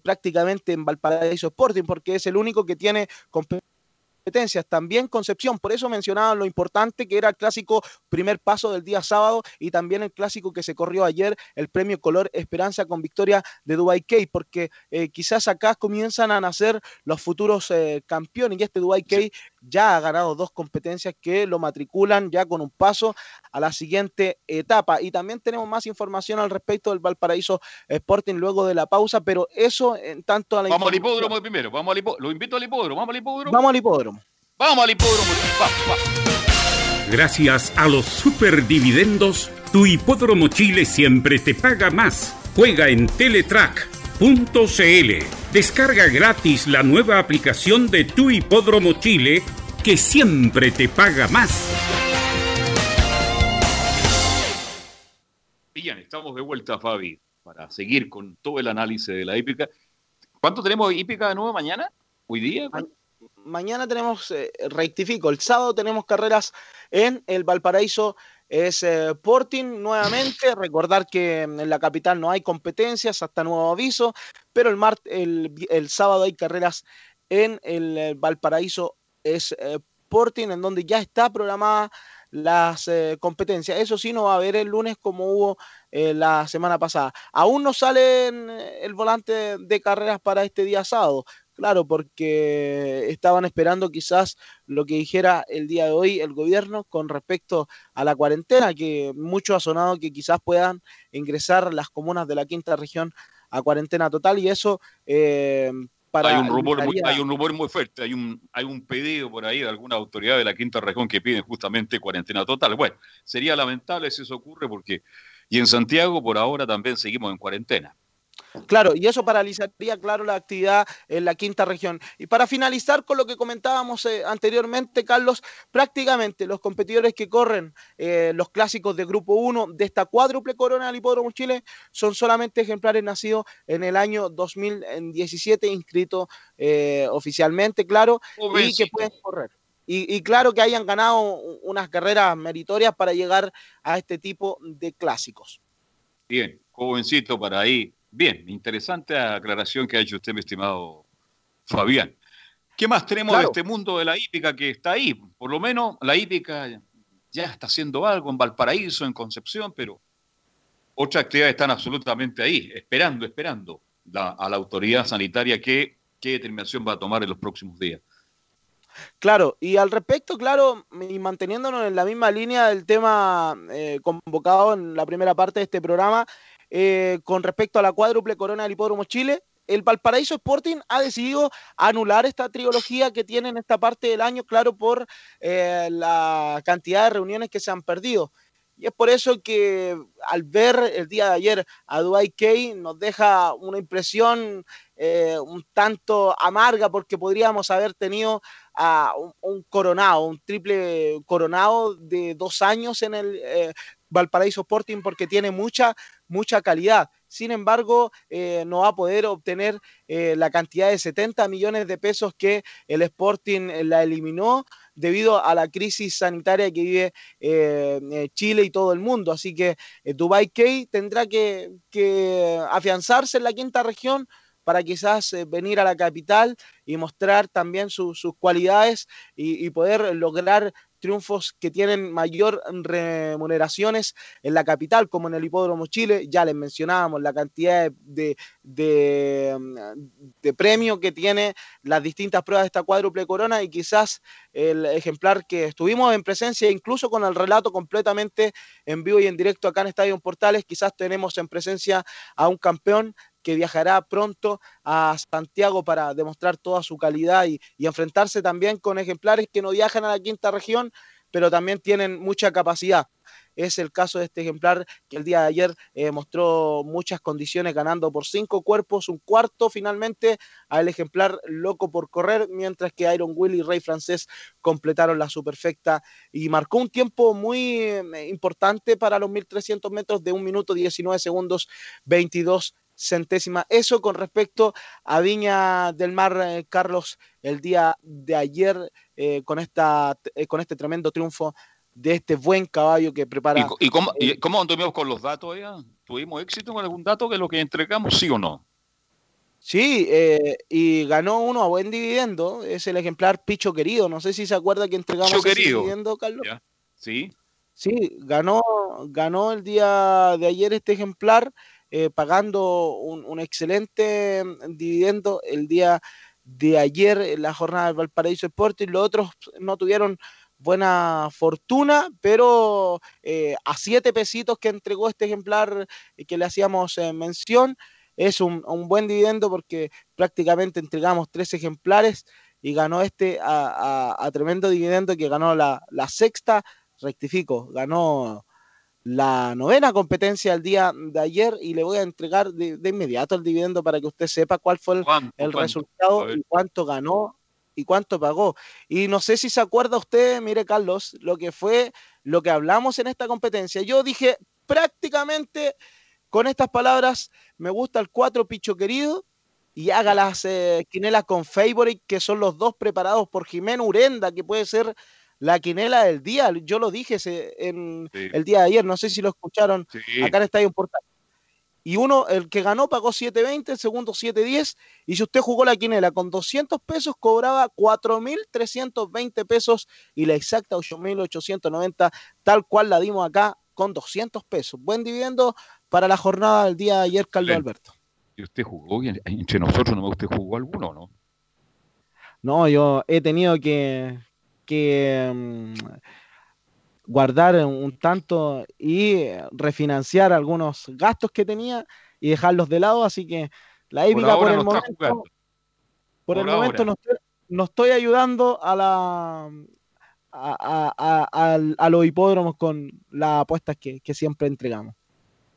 [0.03, 3.07] prácticamente en Valparaíso Sporting, porque es el único que tiene
[4.21, 8.83] competencias, también Concepción, por eso mencionaba lo importante que era el clásico primer paso del
[8.83, 13.01] día sábado y también el clásico que se corrió ayer, el premio Color Esperanza con
[13.01, 18.59] victoria de Dubai K, porque eh, quizás acá comienzan a nacer los futuros eh, campeones
[18.59, 19.29] y este Dubai K
[19.61, 23.15] ya ha ganado dos competencias que lo matriculan ya con un paso
[23.51, 25.01] a la siguiente etapa.
[25.01, 29.47] Y también tenemos más información al respecto del Valparaíso Sporting luego de la pausa, pero
[29.55, 32.63] eso en tanto a la Vamos al hipódromo primero, vamos al hipódromo, lo invito al
[32.63, 33.51] hipódromo, vamos al hipódromo.
[33.51, 34.21] Vamos al hipódromo.
[34.57, 35.31] Vamos al hipódromo.
[37.11, 42.35] Gracias a los superdividendos, tu hipódromo Chile siempre te paga más.
[42.55, 43.07] Juega en
[44.21, 45.51] Teletrack.cl.
[45.51, 49.41] Descarga gratis la nueva aplicación de tu hipódromo Chile
[49.83, 51.73] que siempre te paga más.
[55.73, 59.67] Bien, estamos de vuelta, Fabi, para seguir con todo el análisis de la hípica.
[60.39, 61.91] ¿Cuánto tenemos hípica de nuevo mañana?
[62.27, 62.69] ¿Hoy día?
[63.43, 66.53] mañana tenemos, eh, rectifico, el sábado tenemos carreras
[66.91, 68.15] en el Valparaíso
[68.51, 70.53] es eh, Sporting nuevamente.
[70.55, 74.13] Recordar que en la capital no hay competencias hasta nuevo aviso,
[74.51, 76.83] pero el, mart el, el sábado hay carreras
[77.29, 79.55] en el eh, Valparaíso es
[80.11, 81.89] Sporting, en donde ya está programada
[82.31, 83.79] las eh, competencias.
[83.79, 85.57] Eso sí, no va a haber el lunes como hubo
[85.91, 87.13] eh, la semana pasada.
[87.31, 91.25] Aún no sale el volante de carreras para este día sábado.
[91.53, 97.09] Claro, porque estaban esperando quizás lo que dijera el día de hoy el gobierno con
[97.09, 102.35] respecto a la cuarentena, que mucho ha sonado que quizás puedan ingresar las comunas de
[102.35, 103.13] la quinta región
[103.49, 105.71] a cuarentena total y eso eh,
[106.13, 109.45] hay un rumor muy, hay un rumor muy fuerte, hay un, hay un pedido por
[109.45, 112.75] ahí de alguna autoridad de la quinta región que piden justamente cuarentena total.
[112.75, 115.03] Bueno, sería lamentable si eso ocurre porque,
[115.47, 117.95] y en Santiago por ahora también seguimos en cuarentena.
[118.67, 121.99] Claro, y eso paralizaría, claro, la actividad en la quinta región.
[122.17, 125.41] Y para finalizar con lo que comentábamos eh, anteriormente, Carlos,
[125.71, 130.87] prácticamente los competidores que corren eh, los clásicos de Grupo 1 de esta cuádruple corona
[130.87, 136.27] del Hipódromo Chile son solamente ejemplares nacidos en el año 2017, inscritos
[136.57, 139.51] eh, oficialmente, claro, y que pueden correr.
[139.85, 141.19] Y, y, claro que hayan ganado
[141.63, 143.51] unas carreras meritorias para llegar
[143.83, 145.59] a este tipo de clásicos.
[146.29, 151.05] Bien, jovencito para ahí Bien, interesante aclaración que ha hecho usted, mi estimado
[151.65, 152.13] Fabián.
[152.75, 155.13] ¿Qué más tenemos de este mundo de la hípica que está ahí?
[155.13, 156.67] Por lo menos la hípica
[157.31, 160.01] ya está haciendo algo en Valparaíso, en Concepción, pero
[160.95, 163.81] otras actividades están absolutamente ahí, esperando, esperando
[164.13, 168.01] a la autoridad sanitaria qué, qué determinación va a tomar en los próximos días.
[169.19, 174.73] Claro, y al respecto, claro, y manteniéndonos en la misma línea del tema eh, convocado
[174.73, 176.25] en la primera parte de este programa,
[176.73, 179.43] eh, con respecto a la cuádruple corona del Hipódromo Chile.
[179.67, 184.45] El Valparaíso Sporting ha decidido anular esta trilogía que tiene en esta parte del año,
[184.45, 185.05] claro, por
[185.41, 188.31] eh, la cantidad de reuniones que se han perdido.
[188.77, 192.97] Y es por eso que al ver el día de ayer a Dwight Kay nos
[192.97, 194.65] deja una impresión
[194.95, 198.41] eh, un tanto amarga porque podríamos haber tenido
[198.73, 203.41] a un, coronado, un triple coronado de dos años en el
[204.11, 205.95] Valparaíso Sporting porque tiene mucha
[206.31, 207.09] mucha calidad.
[207.27, 211.97] Sin embargo, eh, no va a poder obtener eh, la cantidad de 70 millones de
[211.97, 214.65] pesos que el Sporting eh, la eliminó
[214.95, 216.81] debido a la crisis sanitaria que
[217.39, 219.31] vive Chile y todo el mundo.
[219.31, 221.69] Así que Dubai K tendrá que,
[222.69, 224.27] afianzarse en la quinta región
[224.63, 226.55] para quizás venir a la capital
[226.85, 234.63] y mostrar también sus cualidades y, poder lograr triunfos que tienen mayor remuneraciones en la
[234.63, 236.27] capital, como en el Hipódromo Chile.
[236.29, 239.57] Ya les mencionábamos la cantidad de, de,
[240.41, 241.53] de, premio que tiene
[241.83, 244.21] las distintas pruebas de esta cuádruple corona y quizás
[244.53, 248.53] el ejemplar que estuvimos en presencia, incluso con el relato completamente
[248.85, 252.03] en vivo y en directo acá en Estadio Portales, quizás tenemos en presencia
[252.35, 258.41] a un campeón que viajará pronto a Santiago para demostrar toda su calidad y, enfrentarse
[258.41, 260.91] también con ejemplares que no viajan a la quinta región,
[261.31, 263.07] pero también tienen mucha capacidad.
[263.55, 267.73] Es el caso de este ejemplar que el día de ayer eh, mostró muchas condiciones
[267.73, 270.37] ganando por cinco cuerpos, un cuarto finalmente
[270.69, 274.27] al ejemplar loco por correr, mientras que Iron Will y Rey Francés
[274.61, 276.01] completaron la superfecta
[276.31, 281.19] y marcó un tiempo muy eh, importante para los 1300 metros de un minuto 19
[281.19, 281.67] segundos
[282.05, 283.65] 22 centésima.
[283.69, 284.73] Eso con respecto
[285.03, 290.61] a Viña del Mar, eh, Carlos, el día de ayer eh, con, esta, eh, con
[290.61, 291.53] este tremendo triunfo
[291.93, 293.67] de este buen caballo que prepara.
[293.79, 295.57] ¿Y, cómo, y cómo anduvimos con los datos?
[296.05, 298.65] ¿Tuvimos éxito con algún dato que lo que entregamos, sí o no?
[299.59, 300.09] Sí,
[300.69, 304.09] y ganó uno a buen dividendo, es el ejemplar Picho Querido.
[304.09, 306.47] No sé si se acuerda que entregamos Picho ese dividendo, Carlos.
[306.95, 307.31] Sí.
[307.73, 308.61] Sí, ganó,
[309.07, 311.51] ganó el día de ayer este ejemplar
[311.93, 316.01] eh, pagando un, excelente mm, dividendo el día
[316.43, 318.87] de ayer en la jornada del Valparaíso Sporting.
[318.87, 320.17] Los otros no tuvieron
[320.57, 325.85] buena fortuna, pero eh, a siete pesitos que entregó este ejemplar
[326.27, 327.75] que le hacíamos eh, mención,
[328.15, 332.25] es un, buen dividendo porque prácticamente entregamos tres ejemplares
[332.61, 336.63] y ganó este a, tremendo dividendo que ganó la, la sexta,
[337.01, 338.45] rectifico, ganó
[339.03, 343.43] la novena competencia el día de ayer y le voy a entregar de, inmediato el
[343.43, 345.03] dividendo para que usted sepa cuál fue
[345.37, 347.37] el, resultado y cuánto ganó
[347.73, 348.55] y cuánto pagó.
[348.87, 351.91] Y no sé si se acuerda usted, mire Carlos, lo que fue
[352.23, 353.81] lo que hablamos en esta competencia.
[353.81, 354.37] Yo dije
[354.67, 355.75] prácticamente
[356.29, 359.25] con estas palabras, me gusta el cuatro picho querido
[359.73, 364.31] y haga las eh, quinelas con Favorite, que son los dos preparados por Jimeno Urenda,
[364.31, 364.95] que puede ser
[365.41, 366.51] la quinela del día.
[366.63, 368.29] Yo lo dije ese- en Sí.
[368.31, 370.21] el día de ayer, no sé si lo escucharon Sí.
[370.21, 371.01] acá en Estadio Portal.
[371.83, 374.77] Y uno, el que ganó pagó 7.20, el segundo 7.10.
[375.07, 380.77] Y si usted jugó la quinela con 200 pesos, cobraba 4.320 pesos y la exacta
[380.77, 382.11] 8.890,
[382.43, 384.79] tal cual la dimos acá con 200 pesos.
[384.79, 385.55] Buen dividendo
[385.89, 387.55] para la jornada del día de ayer, Carlos.
[387.55, 387.93] Alberto.
[388.35, 389.01] ¿Y usted jugó?
[389.03, 391.09] ¿Y entre nosotros no usted jugó alguno no?
[392.43, 394.19] No, yo he tenido que,
[394.65, 395.73] que mm,
[397.05, 401.85] guardar un tanto y refinanciar algunos gastos que tenía
[402.19, 403.49] y dejarlos de lado, así que
[403.89, 405.23] la Por hípica por, el no momento,
[406.25, 407.15] por el momento no estoy,
[407.49, 409.51] no estoy ayudando a la
[410.33, 414.95] a, a- a- al- a los hipódromos con las apuestas que, que siempre entregamos.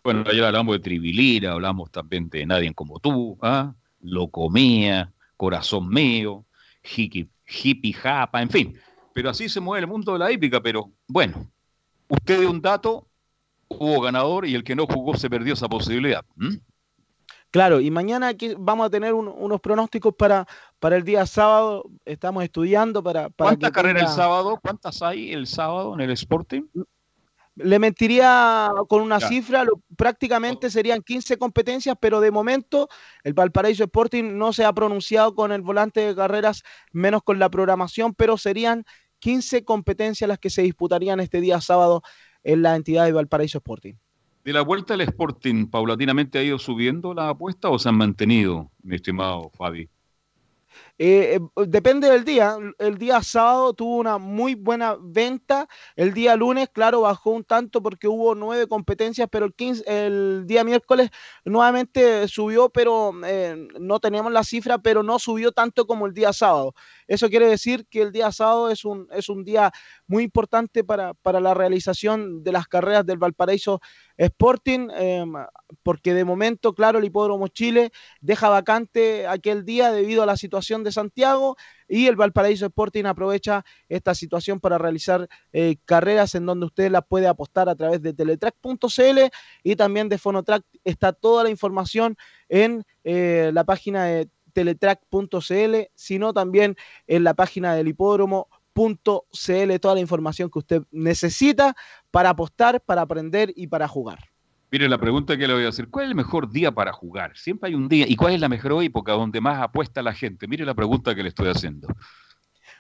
[0.03, 3.75] Bueno, ayer hablamos de Tribilira, hablamos también de Nadie como tú, ¿ah?
[4.01, 6.45] Locomía, Corazón mío,
[6.83, 8.79] Hiki- Hippie Japa, en fin.
[9.15, 11.49] Pero así se mueve el mundo de la hípica, pero bueno,
[12.09, 13.07] usted dio un dato,
[13.69, 16.25] hubo ganador y el que no jugó se perdió esa posibilidad.
[17.53, 20.47] Claro, y mañana aquí vamos a tener un- unos pronósticos para,
[20.81, 21.85] para el día sábado.
[22.05, 24.59] Estamos estudiando para, para ¿Cuántas carreras el sábado?
[24.61, 26.63] ¿Cuántas hay el sábado en el Sporting?
[27.57, 32.89] Le mentiría con una cifra, lo- prácticamente serían 15 competencias, pero de momento
[33.23, 37.49] el Valparaíso Sporting no se ha pronunciado con el volante de carreras, menos con la
[37.49, 38.85] programación, pero serían
[39.25, 42.03] 15 competencias las que se disputarían este día sábado
[42.43, 43.95] en la entidad de Valparaíso Sporting.
[44.45, 48.71] ¿De la vuelta al Sporting paulatinamente ha ido subiendo la apuesta o se han mantenido,
[48.83, 49.89] mi estimado Fabi?
[50.97, 52.57] Eh, eh, depende del día.
[52.79, 55.67] El día sábado tuvo una muy buena venta.
[55.97, 60.45] El día lunes, claro, bajó un tanto porque hubo nueve competencias, pero el, 15 el
[60.47, 61.11] día miércoles
[61.45, 66.33] nuevamente subió, pero eh, no teníamos la cifra, pero no subió tanto como el día
[66.33, 66.75] sábado.
[67.09, 69.73] Eso quiere decir que el día sábado es un, es un día
[70.07, 73.81] muy importante para, para la realización de las carreras del Valparaíso
[74.17, 75.25] Sporting, eh,
[75.83, 77.91] porque de momento, claro, el Hipódromo Chile
[78.21, 81.57] deja vacante aquel día debido a la situación de Santiago
[81.89, 87.05] y el Valparaíso Sporting aprovecha esta situación para realizar eh, carreras en donde usted las
[87.07, 89.19] puede apostar a través de teletrack.cl
[89.63, 90.65] y también de Fonotrack.
[90.85, 92.17] Está toda la información
[92.49, 100.01] en eh, la página de teletrack.cl, sino también en la página del hipódromo.cl, toda la
[100.01, 101.75] información que usted necesita
[102.11, 104.34] para apostar, para aprender y para jugar.
[104.71, 107.37] Mire, la pregunta que le voy a hacer, ¿cuál es el mejor día para jugar?
[107.37, 108.07] Siempre hay un día.
[108.09, 110.49] ¿Y cuál es la mejor época donde más apuesta la gente?
[110.49, 111.89] Mire la pregunta que le estoy haciendo.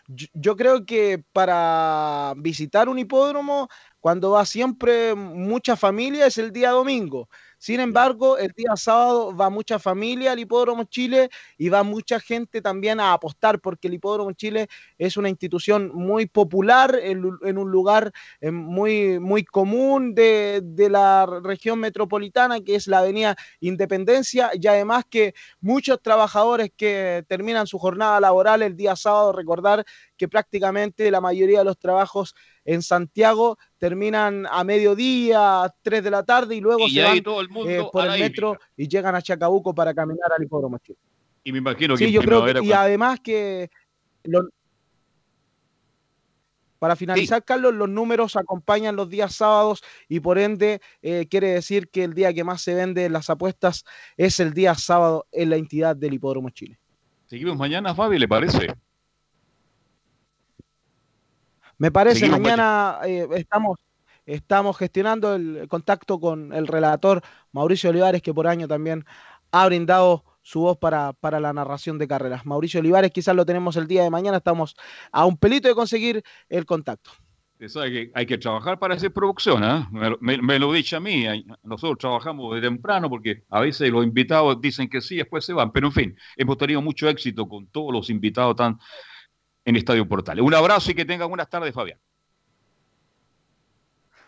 [0.06, 3.68] Yo, yo creo que para visitar un hipódromo,
[4.00, 7.28] cuando va siempre mucha familia, es el día domingo.
[7.64, 12.60] Sin embargo, el día sábado va mucha familia al Hipódromo Chile y va mucha gente
[12.60, 14.68] también a apostar, porque el Hipódromo Chile
[14.98, 18.12] es una institución muy popular en, un lugar
[18.42, 25.06] eh, muy, muy común de la región metropolitana, que es la Avenida Independencia, y además
[25.08, 25.32] que
[25.62, 29.86] muchos trabajadores que terminan su jornada laboral el día sábado, recordar
[30.18, 32.34] que prácticamente la mayoría de los trabajos
[32.64, 37.40] en Santiago terminan a mediodía, 3 de la tarde y luego Y se van todo
[37.40, 40.98] el mundo eh, por el metro y llegan a Chacabuco para caminar al hipódromo Chile.
[41.44, 43.70] Y me imagino que Sí, yo creo que, y cuando- además que
[44.24, 44.48] lo-
[46.78, 51.88] para finalizar, Carlos, los números acompañan los días sábados y por ende eh, quiere decir
[51.88, 53.84] que el día que más se vende en las apuestas
[54.18, 56.78] es el día sábado en la entidad del Hipódromo Chile.
[57.26, 58.74] seguimos mañana, Fabi, ¿le parece?
[61.78, 63.78] Me parece, Seguimos mañana eh, estamos,
[64.26, 67.22] estamos gestionando el contacto con el relator
[67.52, 69.04] Mauricio Olivares, que por año también
[69.52, 72.44] ha brindado su voz para, para la narración de carreras.
[72.44, 74.76] Mauricio Olivares, quizás lo tenemos el día de mañana, estamos
[75.10, 77.10] a un pelito de conseguir el contacto.
[77.66, 79.88] Sabe que hay que trabajar para hacer producción, ¿ah?
[79.90, 81.24] Me, lo- me- me lo dicho a mí,
[81.62, 85.72] nosotros trabajamos de temprano porque a veces los invitados dicen que sí, después se van,
[85.72, 88.78] pero en fin, hemos tenido mucho éxito con todos los invitados tan
[89.64, 90.44] en Estadio Portales.
[90.44, 91.98] Un abrazo y que tengan buenas tardes, Fabián.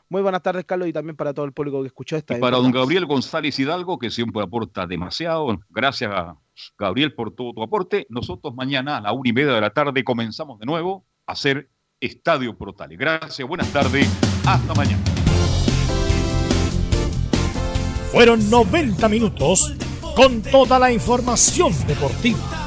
[0.08, 2.36] Muy buenas tardes, Carlos, y también para todo el público que escuchó esta.
[2.36, 2.70] Y para don.
[2.70, 5.58] Gabriel González Hidalgo, que siempre aporta demasiado.
[5.68, 6.36] Gracias a
[6.78, 8.06] Gabriel por todo tu aporte.
[8.08, 11.70] Nosotros mañana a la una y media de la tarde comenzamos de nuevo a hacer
[11.98, 12.98] Estadio Portales.
[12.98, 14.08] Gracias, buenas tardes,
[14.46, 15.02] hasta mañana.
[18.12, 19.74] Fueron 90 minutos
[20.14, 22.65] con toda la información deportiva.